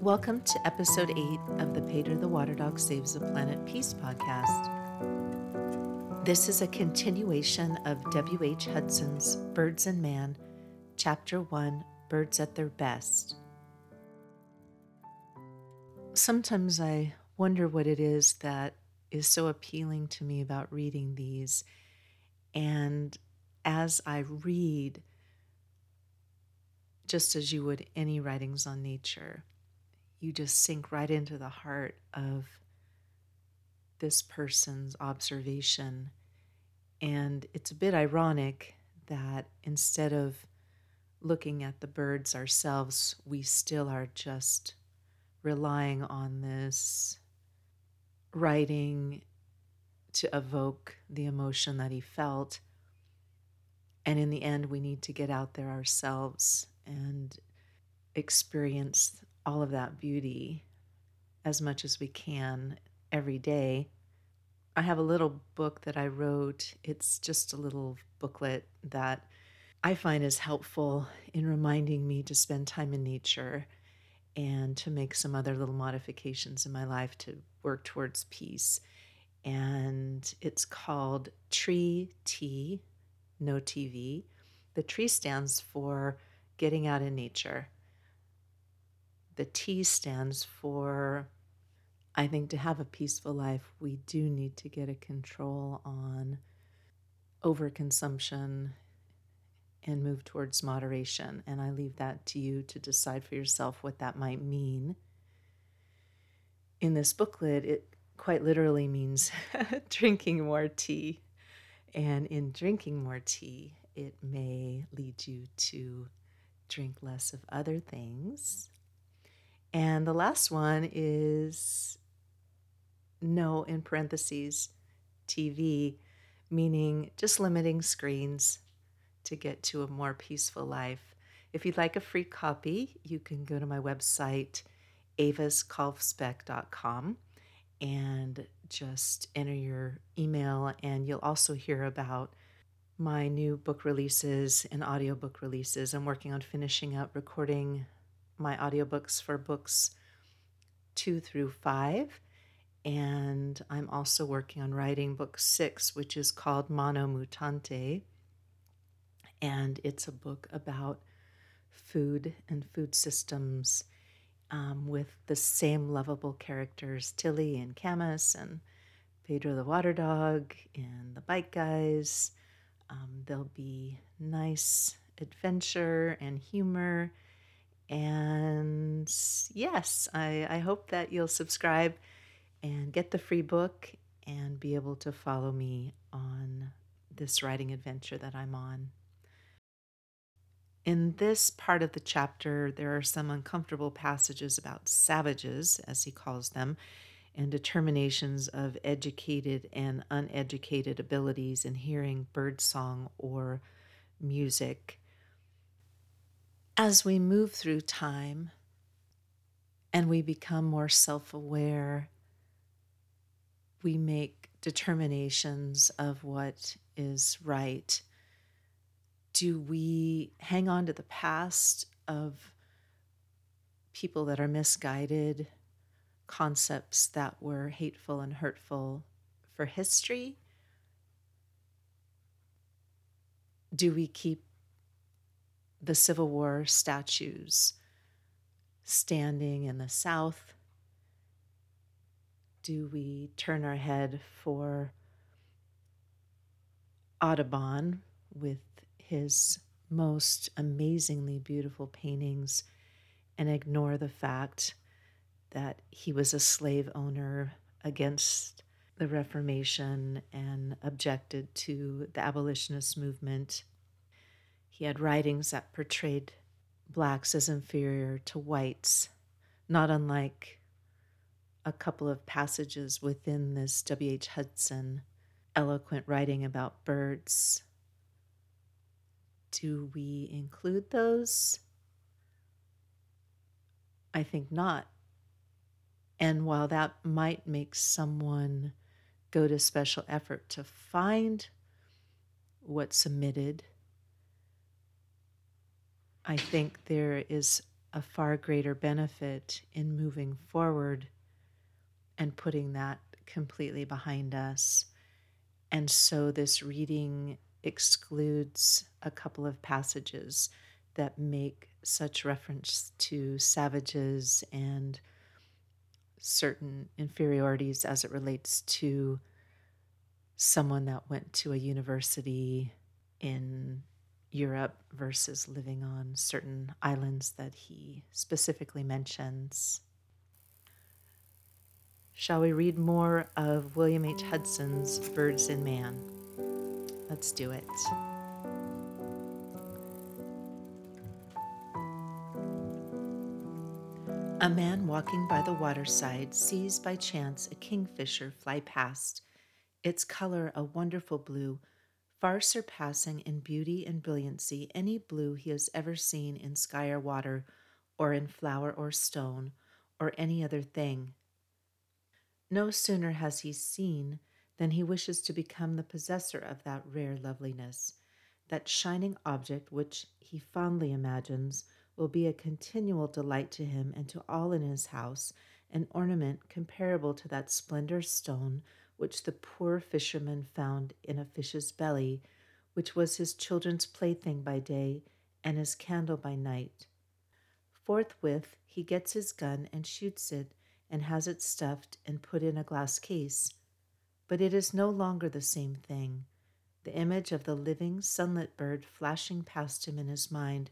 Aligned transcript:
Welcome 0.00 0.40
to 0.40 0.66
episode 0.66 1.10
8 1.10 1.16
of 1.60 1.72
the 1.72 1.82
Pedro 1.82 2.16
the 2.16 2.26
Water 2.26 2.56
Dog 2.56 2.80
Saves 2.80 3.14
the 3.14 3.20
Planet 3.20 3.64
Peace 3.64 3.94
podcast. 3.94 4.66
This 6.24 6.48
is 6.48 6.62
a 6.62 6.66
continuation 6.66 7.76
of 7.86 8.02
W.H. 8.10 8.66
Hudson's 8.66 9.36
Birds 9.54 9.86
and 9.86 10.02
Man, 10.02 10.36
Chapter 10.96 11.42
1 11.42 11.84
Birds 12.08 12.40
at 12.40 12.56
Their 12.56 12.70
Best. 12.70 13.36
Sometimes 16.14 16.80
I 16.80 17.14
wonder 17.36 17.68
what 17.68 17.86
it 17.86 18.00
is 18.00 18.32
that 18.40 18.74
is 19.12 19.28
so 19.28 19.46
appealing 19.46 20.08
to 20.08 20.24
me 20.24 20.40
about 20.40 20.72
reading 20.72 21.14
these. 21.14 21.62
And 22.54 23.16
as 23.64 24.00
I 24.06 24.18
read, 24.18 25.02
just 27.06 27.36
as 27.36 27.52
you 27.52 27.64
would 27.64 27.86
any 27.94 28.20
writings 28.20 28.66
on 28.66 28.82
nature, 28.82 29.44
you 30.20 30.32
just 30.32 30.62
sink 30.62 30.92
right 30.92 31.10
into 31.10 31.38
the 31.38 31.48
heart 31.48 31.96
of 32.14 32.44
this 33.98 34.22
person's 34.22 34.96
observation. 35.00 36.10
And 37.00 37.46
it's 37.54 37.70
a 37.70 37.74
bit 37.74 37.94
ironic 37.94 38.74
that 39.06 39.46
instead 39.64 40.12
of 40.12 40.36
looking 41.20 41.62
at 41.62 41.80
the 41.80 41.86
birds 41.86 42.34
ourselves, 42.34 43.16
we 43.24 43.42
still 43.42 43.88
are 43.88 44.08
just 44.14 44.74
relying 45.42 46.02
on 46.02 46.40
this 46.40 47.18
writing 48.34 49.22
to 50.14 50.36
evoke 50.36 50.96
the 51.08 51.26
emotion 51.26 51.76
that 51.78 51.90
he 51.90 52.00
felt. 52.00 52.60
And 54.04 54.18
in 54.18 54.30
the 54.30 54.42
end, 54.42 54.66
we 54.66 54.80
need 54.80 55.02
to 55.02 55.12
get 55.12 55.30
out 55.30 55.54
there 55.54 55.70
ourselves 55.70 56.66
and 56.86 57.36
experience 58.14 59.24
all 59.46 59.62
of 59.62 59.70
that 59.70 60.00
beauty 60.00 60.64
as 61.44 61.60
much 61.60 61.84
as 61.84 61.98
we 61.98 62.08
can 62.08 62.78
every 63.10 63.38
day. 63.38 63.88
I 64.76 64.82
have 64.82 64.98
a 64.98 65.02
little 65.02 65.42
book 65.54 65.82
that 65.82 65.96
I 65.96 66.06
wrote. 66.06 66.74
It's 66.82 67.18
just 67.18 67.52
a 67.52 67.56
little 67.56 67.96
booklet 68.18 68.66
that 68.84 69.26
I 69.84 69.94
find 69.94 70.24
is 70.24 70.38
helpful 70.38 71.08
in 71.34 71.46
reminding 71.46 72.06
me 72.06 72.22
to 72.24 72.34
spend 72.34 72.66
time 72.66 72.94
in 72.94 73.02
nature 73.02 73.66
and 74.36 74.76
to 74.78 74.90
make 74.90 75.14
some 75.14 75.34
other 75.34 75.54
little 75.54 75.74
modifications 75.74 76.64
in 76.64 76.72
my 76.72 76.84
life 76.84 77.18
to 77.18 77.36
work 77.62 77.84
towards 77.84 78.24
peace. 78.30 78.80
And 79.44 80.32
it's 80.40 80.64
called 80.64 81.30
Tree 81.50 82.14
T, 82.24 82.82
no 83.40 83.56
TV. 83.56 84.24
The 84.74 84.82
tree 84.82 85.08
stands 85.08 85.60
for 85.60 86.18
getting 86.56 86.86
out 86.86 87.02
in 87.02 87.14
nature. 87.14 87.68
The 89.36 89.46
T 89.46 89.82
stands 89.82 90.44
for, 90.44 91.28
I 92.14 92.26
think, 92.26 92.50
to 92.50 92.56
have 92.56 92.78
a 92.78 92.84
peaceful 92.84 93.32
life, 93.32 93.74
we 93.80 93.96
do 94.06 94.22
need 94.22 94.56
to 94.58 94.68
get 94.68 94.88
a 94.88 94.94
control 94.94 95.80
on 95.84 96.38
overconsumption 97.42 98.70
and 99.84 100.02
move 100.02 100.24
towards 100.24 100.62
moderation. 100.62 101.42
And 101.46 101.60
I 101.60 101.70
leave 101.70 101.96
that 101.96 102.24
to 102.26 102.38
you 102.38 102.62
to 102.62 102.78
decide 102.78 103.24
for 103.24 103.34
yourself 103.34 103.82
what 103.82 103.98
that 103.98 104.16
might 104.16 104.40
mean. 104.40 104.96
In 106.80 106.94
this 106.94 107.12
booklet, 107.12 107.64
it 107.64 107.91
quite 108.16 108.44
literally 108.44 108.88
means 108.88 109.30
drinking 109.88 110.44
more 110.44 110.68
tea. 110.68 111.20
And 111.94 112.26
in 112.26 112.52
drinking 112.52 113.02
more 113.02 113.20
tea, 113.24 113.74
it 113.94 114.14
may 114.22 114.86
lead 114.96 115.26
you 115.26 115.46
to 115.56 116.06
drink 116.68 116.96
less 117.02 117.32
of 117.32 117.44
other 117.50 117.80
things. 117.80 118.70
And 119.74 120.06
the 120.06 120.14
last 120.14 120.50
one 120.50 120.88
is 120.92 121.98
no, 123.20 123.62
in 123.64 123.82
parentheses, 123.82 124.70
TV, 125.28 125.96
meaning 126.50 127.10
just 127.16 127.40
limiting 127.40 127.82
screens 127.82 128.58
to 129.24 129.36
get 129.36 129.62
to 129.62 129.82
a 129.82 129.88
more 129.88 130.14
peaceful 130.14 130.64
life. 130.64 131.14
If 131.52 131.64
you'd 131.64 131.76
like 131.76 131.96
a 131.96 132.00
free 132.00 132.24
copy, 132.24 132.98
you 133.04 133.20
can 133.20 133.44
go 133.44 133.58
to 133.58 133.66
my 133.66 133.78
website, 133.78 134.62
aviskalfsbeck.com, 135.18 137.16
and 137.82 138.46
just 138.70 139.28
enter 139.34 139.52
your 139.52 139.98
email, 140.18 140.72
and 140.82 141.06
you'll 141.06 141.18
also 141.22 141.52
hear 141.52 141.84
about 141.84 142.32
my 142.96 143.28
new 143.28 143.58
book 143.58 143.84
releases 143.84 144.66
and 144.70 144.82
audiobook 144.82 145.42
releases. 145.42 145.92
I'm 145.92 146.06
working 146.06 146.32
on 146.32 146.40
finishing 146.40 146.96
up 146.96 147.10
recording 147.14 147.84
my 148.38 148.56
audiobooks 148.56 149.20
for 149.20 149.36
books 149.36 149.90
two 150.94 151.20
through 151.20 151.50
five. 151.50 152.20
And 152.84 153.60
I'm 153.68 153.88
also 153.90 154.24
working 154.24 154.62
on 154.62 154.74
writing 154.74 155.14
book 155.14 155.38
six, 155.38 155.94
which 155.94 156.16
is 156.16 156.32
called 156.32 156.70
Mano 156.70 157.06
Mutante 157.06 158.02
and 159.42 159.80
it's 159.82 160.06
a 160.06 160.12
book 160.12 160.46
about 160.52 161.00
food 161.68 162.34
and 162.48 162.64
food 162.72 162.94
systems 162.94 163.84
um, 164.52 164.86
with 164.86 165.08
the 165.26 165.34
same 165.34 165.88
lovable 165.88 166.34
characters 166.34 167.12
Tilly 167.16 167.58
and 167.58 167.74
Camus 167.74 168.34
and 168.34 168.60
Pedro 169.26 169.56
the 169.56 169.64
water 169.64 169.92
dog 169.92 170.54
and 170.76 171.14
the 171.14 171.22
bike 171.22 171.50
guys. 171.50 172.32
Um, 172.90 173.22
there'll 173.26 173.50
be 173.56 173.98
nice 174.20 174.96
adventure 175.20 176.18
and 176.20 176.38
humor. 176.38 177.12
And 177.88 179.10
yes, 179.54 180.08
I, 180.12 180.46
I 180.48 180.58
hope 180.58 180.90
that 180.90 181.12
you'll 181.12 181.28
subscribe 181.28 181.94
and 182.62 182.92
get 182.92 183.10
the 183.10 183.18
free 183.18 183.42
book 183.42 183.90
and 184.26 184.60
be 184.60 184.74
able 184.74 184.96
to 184.96 185.12
follow 185.12 185.50
me 185.50 185.94
on 186.12 186.70
this 187.14 187.42
writing 187.42 187.72
adventure 187.72 188.18
that 188.18 188.34
I'm 188.34 188.54
on. 188.54 188.90
In 190.84 191.14
this 191.18 191.48
part 191.50 191.82
of 191.82 191.92
the 191.92 192.00
chapter, 192.00 192.72
there 192.72 192.96
are 192.96 193.02
some 193.02 193.30
uncomfortable 193.30 193.92
passages 193.92 194.58
about 194.58 194.88
savages, 194.88 195.80
as 195.86 196.02
he 196.02 196.10
calls 196.10 196.50
them, 196.50 196.76
and 197.36 197.50
determinations 197.50 198.48
of 198.48 198.76
educated 198.82 199.68
and 199.72 200.04
uneducated 200.10 200.98
abilities 200.98 201.64
in 201.64 201.76
hearing 201.76 202.26
birdsong 202.32 203.10
or 203.16 203.62
music. 204.20 204.98
As 206.76 207.04
we 207.04 207.18
move 207.18 207.52
through 207.52 207.82
time 207.82 208.50
and 209.92 210.08
we 210.08 210.20
become 210.20 210.64
more 210.64 210.88
self 210.88 211.32
aware, 211.32 212.08
we 213.84 213.98
make 213.98 214.50
determinations 214.60 215.90
of 215.98 216.24
what 216.24 216.76
is 216.96 217.38
right 217.44 218.02
do 219.32 219.58
we 219.60 220.32
hang 220.38 220.68
on 220.68 220.86
to 220.86 220.92
the 220.92 221.02
past 221.04 221.86
of 222.06 222.52
people 223.92 224.24
that 224.26 224.40
are 224.40 224.48
misguided, 224.48 225.46
concepts 226.26 227.06
that 227.08 227.36
were 227.40 227.68
hateful 227.68 228.20
and 228.20 228.34
hurtful 228.34 229.04
for 229.54 229.66
history? 229.66 230.36
Do 233.74 233.92
we 233.92 234.06
keep 234.06 234.42
the 235.80 235.94
Civil 235.94 236.28
War 236.28 236.64
statues 236.66 237.74
standing 238.84 239.64
in 239.64 239.78
the 239.78 239.88
South? 239.88 240.52
Do 242.62 242.88
we 242.92 243.30
turn 243.36 243.64
our 243.64 243.76
head 243.76 244.20
for 244.42 244.92
Audubon 247.20 248.02
with 248.34 248.58
his 249.12 249.58
most 249.90 250.48
amazingly 250.56 251.38
beautiful 251.38 251.86
paintings 251.86 252.64
and 253.36 253.46
ignore 253.46 253.98
the 253.98 254.08
fact 254.08 254.74
that 255.50 255.82
he 255.90 256.10
was 256.10 256.32
a 256.32 256.40
slave 256.40 256.88
owner 256.94 257.52
against 257.84 258.62
the 258.96 259.06
Reformation 259.06 260.22
and 260.32 260.76
objected 260.82 261.54
to 261.54 262.06
the 262.14 262.20
abolitionist 262.20 262.96
movement. 262.96 263.64
He 264.70 264.86
had 264.86 264.98
writings 264.98 265.50
that 265.50 265.74
portrayed 265.74 266.32
blacks 266.88 267.34
as 267.34 267.50
inferior 267.50 268.16
to 268.16 268.38
whites, 268.38 269.10
not 269.68 269.90
unlike 269.90 270.58
a 271.66 271.72
couple 271.72 272.08
of 272.08 272.24
passages 272.24 273.02
within 273.02 273.52
this 273.52 273.82
W.H. 273.82 274.28
Hudson 274.28 275.02
eloquent 275.54 276.04
writing 276.08 276.46
about 276.46 276.82
birds 276.86 277.62
do 279.52 279.90
we 279.94 280.28
include 280.32 280.90
those? 280.90 281.60
I 284.12 284.22
think 284.22 284.50
not. 284.50 284.86
And 286.18 286.44
while 286.44 286.68
that 286.68 286.94
might 287.04 287.46
make 287.46 287.74
someone 287.74 288.72
go 289.30 289.48
to 289.48 289.58
special 289.58 290.04
effort 290.08 290.48
to 290.50 290.62
find 290.62 291.48
what's 292.60 293.06
omitted. 293.06 293.64
I 296.24 296.36
think 296.36 296.84
there 296.84 297.24
is 297.28 297.62
a 297.92 298.00
far 298.00 298.36
greater 298.36 298.74
benefit 298.74 299.62
in 299.72 299.96
moving 299.96 300.36
forward 300.48 301.08
and 302.16 302.36
putting 302.36 302.74
that 302.74 303.00
completely 303.26 303.84
behind 303.84 304.34
us. 304.34 304.84
And 305.72 305.90
so 305.90 306.30
this 306.30 306.62
reading 306.62 307.38
excludes 307.62 308.84
a 309.02 309.10
couple 309.10 309.46
of 309.46 309.62
passages 309.62 310.50
that 310.94 311.18
make 311.18 311.68
such 311.82 312.24
reference 312.24 312.92
to 312.98 313.38
savages 313.38 314.44
and 314.52 315.00
certain 316.18 316.88
inferiorities 316.98 317.84
as 317.84 318.04
it 318.04 318.10
relates 318.10 318.60
to 318.62 319.18
someone 320.36 320.84
that 320.84 321.02
went 321.08 321.32
to 321.32 321.52
a 321.52 321.56
university 321.56 322.72
in 323.20 323.82
Europe 324.30 324.74
versus 324.92 325.48
living 325.48 325.84
on 325.84 326.12
certain 326.14 326.72
islands 326.82 327.32
that 327.32 327.54
he 327.54 328.02
specifically 328.12 328.82
mentions. 328.82 329.80
Shall 332.14 332.40
we 332.40 332.52
read 332.52 332.78
more 332.78 333.26
of 333.36 333.76
William 333.76 334.04
H. 334.04 334.22
Hudson's 334.22 334.98
Birds 335.10 335.48
and 335.48 335.64
Man? 335.64 335.98
Let's 337.12 337.30
do 337.30 337.50
it. 337.50 337.68
A 344.40 344.48
man 344.48 344.86
walking 344.86 345.28
by 345.28 345.42
the 345.42 345.52
waterside 345.52 346.34
sees 346.34 346.78
by 346.78 346.96
chance 346.96 347.50
a 347.52 347.54
kingfisher 347.54 348.32
fly 348.38 348.60
past, 348.60 349.20
its 349.84 350.04
color 350.04 350.52
a 350.56 350.64
wonderful 350.64 351.18
blue, 351.18 351.58
far 352.18 352.40
surpassing 352.40 353.20
in 353.20 353.40
beauty 353.40 353.84
and 353.86 354.02
brilliancy 354.02 354.70
any 354.74 354.96
blue 354.96 355.34
he 355.34 355.50
has 355.50 355.68
ever 355.74 355.94
seen 355.94 356.34
in 356.34 356.56
sky 356.56 356.88
or 356.88 356.98
water, 356.98 357.44
or 357.98 358.14
in 358.14 358.26
flower 358.26 358.72
or 358.72 358.90
stone, 358.90 359.52
or 360.00 360.14
any 360.16 360.42
other 360.42 360.62
thing. 360.62 361.12
No 362.50 362.70
sooner 362.70 363.10
has 363.10 363.40
he 363.40 363.52
seen 363.52 364.18
than 364.62 364.70
he 364.70 364.84
wishes 364.84 365.20
to 365.20 365.32
become 365.32 365.74
the 365.74 365.82
possessor 365.82 366.38
of 366.38 366.62
that 366.62 366.84
rare 366.88 367.16
loveliness, 367.20 367.94
that 368.46 368.68
shining 368.68 369.16
object 369.26 369.72
which 369.72 370.06
he 370.20 370.38
fondly 370.38 370.92
imagines 370.92 371.64
will 371.96 372.06
be 372.06 372.28
a 372.28 372.32
continual 372.32 373.08
delight 373.08 373.50
to 373.50 373.64
him 373.64 373.92
and 373.96 374.08
to 374.08 374.22
all 374.28 374.52
in 374.52 374.62
his 374.62 374.86
house, 374.86 375.32
an 375.72 375.88
ornament 375.90 376.48
comparable 376.48 377.12
to 377.12 377.26
that 377.26 377.50
splendor 377.50 378.00
stone 378.00 378.62
which 378.98 379.24
the 379.24 379.32
poor 379.32 379.80
fisherman 379.80 380.46
found 380.54 380.94
in 381.02 381.18
a 381.18 381.24
fish's 381.24 381.72
belly, 381.72 382.22
which 382.74 382.94
was 382.94 383.16
his 383.16 383.34
children's 383.34 383.84
plaything 383.84 384.42
by 384.42 384.60
day 384.60 385.02
and 385.42 385.58
his 385.58 385.74
candle 385.74 386.16
by 386.16 386.36
night. 386.36 386.86
Forthwith 387.84 388.54
he 388.64 388.84
gets 388.84 389.12
his 389.12 389.32
gun 389.32 389.68
and 389.72 389.84
shoots 389.84 390.30
it, 390.30 390.52
and 390.88 391.02
has 391.02 391.26
it 391.26 391.42
stuffed 391.42 391.98
and 392.06 392.22
put 392.22 392.44
in 392.44 392.56
a 392.56 392.62
glass 392.62 393.00
case. 393.00 393.52
But 394.32 394.40
it 394.40 394.54
is 394.54 394.72
no 394.72 394.88
longer 394.88 395.28
the 395.28 395.42
same 395.42 395.74
thing. 395.74 396.24
The 396.84 396.94
image 396.94 397.32
of 397.32 397.44
the 397.44 397.54
living, 397.54 398.00
sunlit 398.00 398.56
bird 398.56 398.82
flashing 398.82 399.42
past 399.42 399.84
him 399.86 399.98
in 399.98 400.08
his 400.08 400.30
mind 400.30 400.70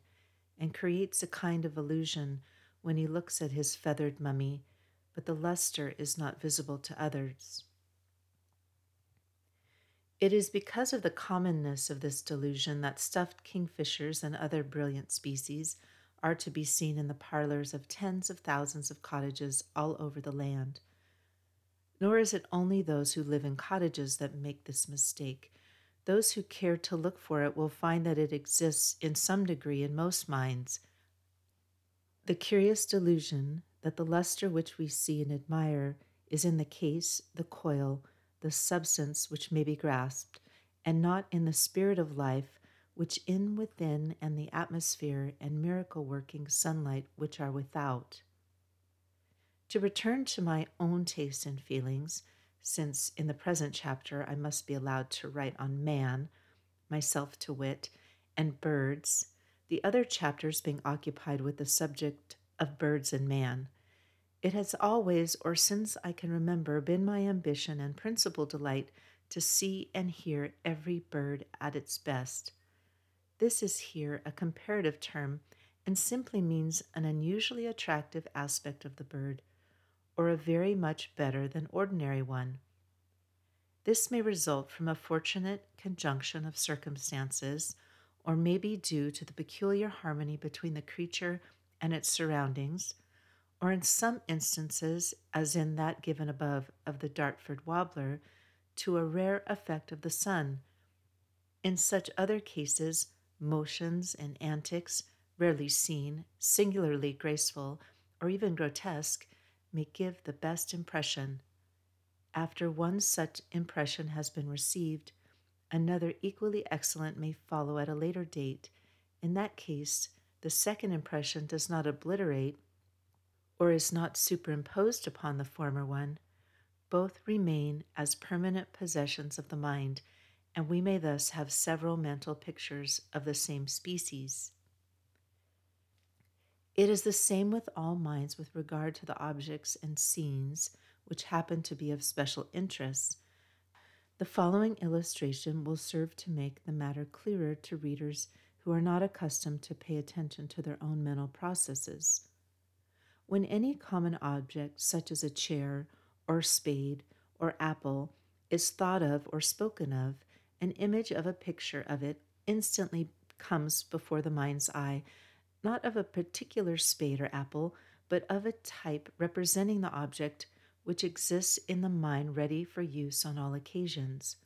and 0.59 0.73
creates 0.73 1.23
a 1.23 1.27
kind 1.27 1.67
of 1.67 1.77
illusion 1.77 2.41
when 2.81 2.97
he 2.97 3.07
looks 3.07 3.43
at 3.43 3.53
his 3.53 3.77
feathered 3.77 4.19
mummy, 4.19 4.65
but 5.15 5.27
the 5.27 5.35
luster 5.35 5.93
is 5.99 6.17
not 6.17 6.41
visible 6.41 6.79
to 6.79 6.99
others. 6.99 7.65
It 10.23 10.33
is 10.33 10.49
because 10.49 10.95
of 10.95 11.03
the 11.03 11.11
commonness 11.11 11.91
of 11.91 12.01
this 12.01 12.23
delusion 12.23 12.81
that 12.81 12.99
stuffed 12.99 13.45
kingfishers 13.45 14.25
and 14.25 14.35
other 14.35 14.65
brilliant 14.65 15.13
species 15.13 15.77
are 16.23 16.35
to 16.37 16.51
be 16.51 16.65
seen 16.65 16.97
in 16.97 17.09
the 17.09 17.13
parlors 17.15 17.75
of 17.75 17.89
tens 17.89 18.31
of 18.31 18.39
thousands 18.39 18.91
of 18.91 19.03
cottages 19.03 19.65
all 19.77 19.99
over 20.01 20.19
the 20.19 20.33
land. 20.33 20.81
Nor 22.01 22.19
is 22.19 22.33
it 22.33 22.47
only 22.51 22.81
those 22.81 23.13
who 23.13 23.23
live 23.23 23.45
in 23.45 23.57
cottages 23.57 24.17
that 24.17 24.35
make 24.35 24.65
this 24.65 24.89
mistake. 24.89 25.53
Those 26.07 26.33
who 26.33 26.43
care 26.43 26.77
to 26.79 26.97
look 26.97 27.19
for 27.19 27.45
it 27.45 27.57
will 27.57 27.69
find 27.69 28.07
that 28.07 28.19
it 28.19 28.33
exists 28.33 28.97
in 29.01 29.15
some 29.15 29.45
degree 29.45 29.83
in 29.83 29.95
most 29.95 30.29
minds. 30.29 30.81
The 32.25 32.35
curious 32.35 32.87
delusion 32.87 33.63
that 33.83 33.97
the 33.97 34.05
luster 34.05 34.49
which 34.49 34.79
we 34.79 34.89
see 34.89 35.23
and 35.23 35.33
admire 35.33 35.99
is 36.27 36.45
in 36.45 36.57
the 36.57 36.65
case, 36.65 37.21
the 37.35 37.45
coil, 37.45 38.03
the 38.41 38.51
substance 38.51 39.31
which 39.31 39.53
may 39.53 39.65
be 39.65 39.77
grasped, 39.77 40.41
and 40.85 41.03
not 41.03 41.27
in 41.31 41.45
the 41.45 41.53
spirit 41.53 41.99
of 41.99 42.17
life 42.17 42.59
which 42.95 43.21
in 43.27 43.57
within 43.57 44.15
and 44.21 44.39
the 44.39 44.53
atmosphere 44.53 45.33
and 45.41 45.63
miracle 45.63 46.05
working 46.05 46.47
sunlight 46.49 47.07
which 47.17 47.41
are 47.41 47.51
without. 47.51 48.23
To 49.71 49.79
return 49.79 50.25
to 50.25 50.43
my 50.43 50.67
own 50.81 51.05
taste 51.05 51.47
and 51.47 51.61
feelings, 51.61 52.25
since 52.61 53.13
in 53.17 53.29
the 53.29 53.35
present 53.35 53.73
chapter 53.73 54.27
I 54.29 54.35
must 54.35 54.67
be 54.67 54.75
allowed 54.75 55.11
to 55.11 55.29
write 55.29 55.55
on 55.61 55.85
man, 55.85 56.29
myself 56.89 57.39
to 57.39 57.53
wit, 57.53 57.89
and 58.37 58.61
birds, 58.61 59.29
the 59.69 59.83
other 59.85 60.03
chapters 60.03 60.61
being 60.61 60.81
occupied 60.85 61.41
with 61.41 61.57
the 61.57 61.67
subject 61.67 62.35
of 62.59 62.79
birds 62.79 63.13
and 63.13 63.29
man. 63.29 63.69
It 64.43 64.55
has 64.55 64.75
always, 64.81 65.37
or 65.43 65.55
since 65.55 65.97
I 66.03 66.11
can 66.11 66.33
remember, 66.33 66.81
been 66.81 67.05
my 67.05 67.21
ambition 67.21 67.79
and 67.79 67.97
principal 67.97 68.47
delight 68.47 68.89
to 69.29 69.41
see 69.41 69.89
and 69.95 70.11
hear 70.11 70.53
every 70.65 71.05
bird 71.11 71.45
at 71.61 71.77
its 71.77 71.97
best. 71.97 72.51
This 73.39 73.63
is 73.63 73.79
here 73.79 74.21
a 74.27 74.33
comparative 74.33 74.99
term 74.99 75.43
and 75.87 75.97
simply 75.97 76.41
means 76.41 76.83
an 76.97 77.05
unusually 77.05 77.67
attractive 77.67 78.27
aspect 78.35 78.85
of 78.85 78.97
the 78.97 79.05
bird, 79.05 79.43
or 80.17 80.29
a 80.29 80.37
very 80.37 80.75
much 80.75 81.13
better 81.17 81.49
than 81.49 81.69
ordinary 81.71 82.23
one. 82.23 82.59
This 83.85 84.11
may 84.11 84.21
result 84.21 84.71
from 84.71 84.89
a 84.89 84.95
fortunate 84.95 85.67
conjunction 85.79 86.45
of 86.45 86.59
circumstances, 86.59 87.77
or 88.25 88.37
may 88.37 88.59
be 88.59 88.77
due 88.77 89.11
to 89.11 89.25
the 89.25 89.33
peculiar 89.33 89.89
harmony 89.89 90.37
between 90.37 90.75
the 90.75 90.83
creature 90.83 91.41
and 91.81 91.95
its 91.95 92.11
surroundings, 92.11 92.95
or 93.61 93.73
in 93.73 93.83
some 93.83 94.21
instances, 94.29 95.15
as 95.33 95.57
in 95.57 95.77
that 95.77 96.03
given 96.03 96.29
above 96.29 96.71
of 96.87 96.99
the 96.99 97.09
Dartford 97.09 97.65
warbler, 97.67 98.21
to 98.77 98.97
a 98.97 99.05
rare 99.05 99.43
effect 99.47 99.93
of 99.93 100.03
the 100.03 100.11
sun. 100.11 100.61
In 101.63 101.77
such 101.77 102.11
other 102.17 102.41
cases, 102.41 103.09
motions 103.39 104.15
and 104.15 104.37
antics, 104.41 105.03
rarely 105.39 105.69
seen, 105.69 106.25
singularly 106.39 107.13
graceful, 107.13 107.81
or 108.21 108.29
even 108.29 108.55
grotesque, 108.55 109.27
may 109.73 109.89
give 109.93 110.23
the 110.25 110.33
best 110.33 110.75
impression. 110.75 111.41
After 112.35 112.71
one 112.71 113.01
such 113.01 113.43
impression 113.53 114.09
has 114.09 114.31
been 114.31 114.49
received, 114.49 115.13
another 115.71 116.15
equally 116.23 116.65
excellent 116.71 117.19
may 117.19 117.33
follow 117.33 117.79
at 117.79 117.89
a 117.89 117.95
later 117.95 118.25
date. 118.25 118.71
In 119.23 119.35
that 119.35 119.57
case, 119.57 120.09
the 120.41 120.51
second 120.51 120.93
impression 120.93 121.47
does 121.47 121.69
not 121.69 121.87
obliterate 121.87 122.59
or 123.59 123.71
is 123.71 123.93
not 123.93 124.17
superimposed 124.17 125.07
upon 125.07 125.37
the 125.37 125.45
former 125.45 125.85
one. 125.85 126.19
Both 126.89 127.21
remain 127.27 127.85
as 127.97 128.15
permanent 128.15 128.73
possessions 128.73 129.39
of 129.39 129.49
the 129.49 129.57
mind, 129.57 130.01
and 130.57 130.69
we 130.69 130.81
may 130.81 130.99
thus 130.99 131.31
have 131.31 131.53
several 131.53 131.97
mental 131.97 132.35
pictures 132.35 133.03
of 133.13 133.25
the 133.25 133.35
same 133.35 133.69
species. 133.69 134.53
It 136.81 136.89
is 136.89 137.03
the 137.03 137.13
same 137.13 137.51
with 137.51 137.69
all 137.77 137.95
minds 137.95 138.39
with 138.39 138.55
regard 138.55 138.95
to 138.95 139.05
the 139.05 139.19
objects 139.19 139.77
and 139.83 139.99
scenes 139.99 140.71
which 141.05 141.25
happen 141.25 141.61
to 141.65 141.75
be 141.75 141.91
of 141.91 142.03
special 142.03 142.47
interest. 142.55 143.19
The 144.17 144.25
following 144.25 144.77
illustration 144.81 145.63
will 145.63 145.77
serve 145.77 146.17
to 146.17 146.31
make 146.31 146.65
the 146.65 146.73
matter 146.73 147.05
clearer 147.05 147.55
to 147.55 147.77
readers 147.77 148.29
who 148.61 148.73
are 148.73 148.81
not 148.81 149.03
accustomed 149.03 149.61
to 149.61 149.75
pay 149.75 149.99
attention 149.99 150.49
to 150.49 150.63
their 150.63 150.79
own 150.81 151.05
mental 151.05 151.29
processes. 151.29 152.23
When 153.27 153.45
any 153.45 153.75
common 153.75 154.17
object, 154.23 154.81
such 154.81 155.13
as 155.13 155.23
a 155.23 155.29
chair 155.29 155.87
or 156.27 156.41
spade 156.41 157.03
or 157.39 157.57
apple, 157.61 158.15
is 158.49 158.71
thought 158.71 159.03
of 159.03 159.29
or 159.31 159.43
spoken 159.43 159.93
of, 159.93 160.15
an 160.63 160.71
image 160.71 161.11
of 161.11 161.27
a 161.27 161.35
picture 161.35 161.85
of 161.87 162.03
it 162.03 162.23
instantly 162.47 163.11
comes 163.37 163.83
before 163.83 164.23
the 164.23 164.31
mind's 164.31 164.71
eye, 164.71 165.03
not 165.63 165.85
of 165.85 165.97
a 165.97 166.05
particular 166.05 166.77
spade 166.77 167.21
or 167.21 167.31
apple, 167.33 167.75
but 168.09 168.25
of 168.29 168.47
a 168.47 168.53
type 168.53 169.13
representing 169.19 169.81
the 169.81 169.93
object 169.93 170.47
which 170.85 171.05
exists 171.05 171.59
in 171.69 171.81
the 171.81 171.89
mind 171.89 172.37
ready 172.37 172.65
for 172.65 172.83
use 172.83 173.25
on 173.25 173.39
all 173.39 173.55
occasions. 173.55 174.37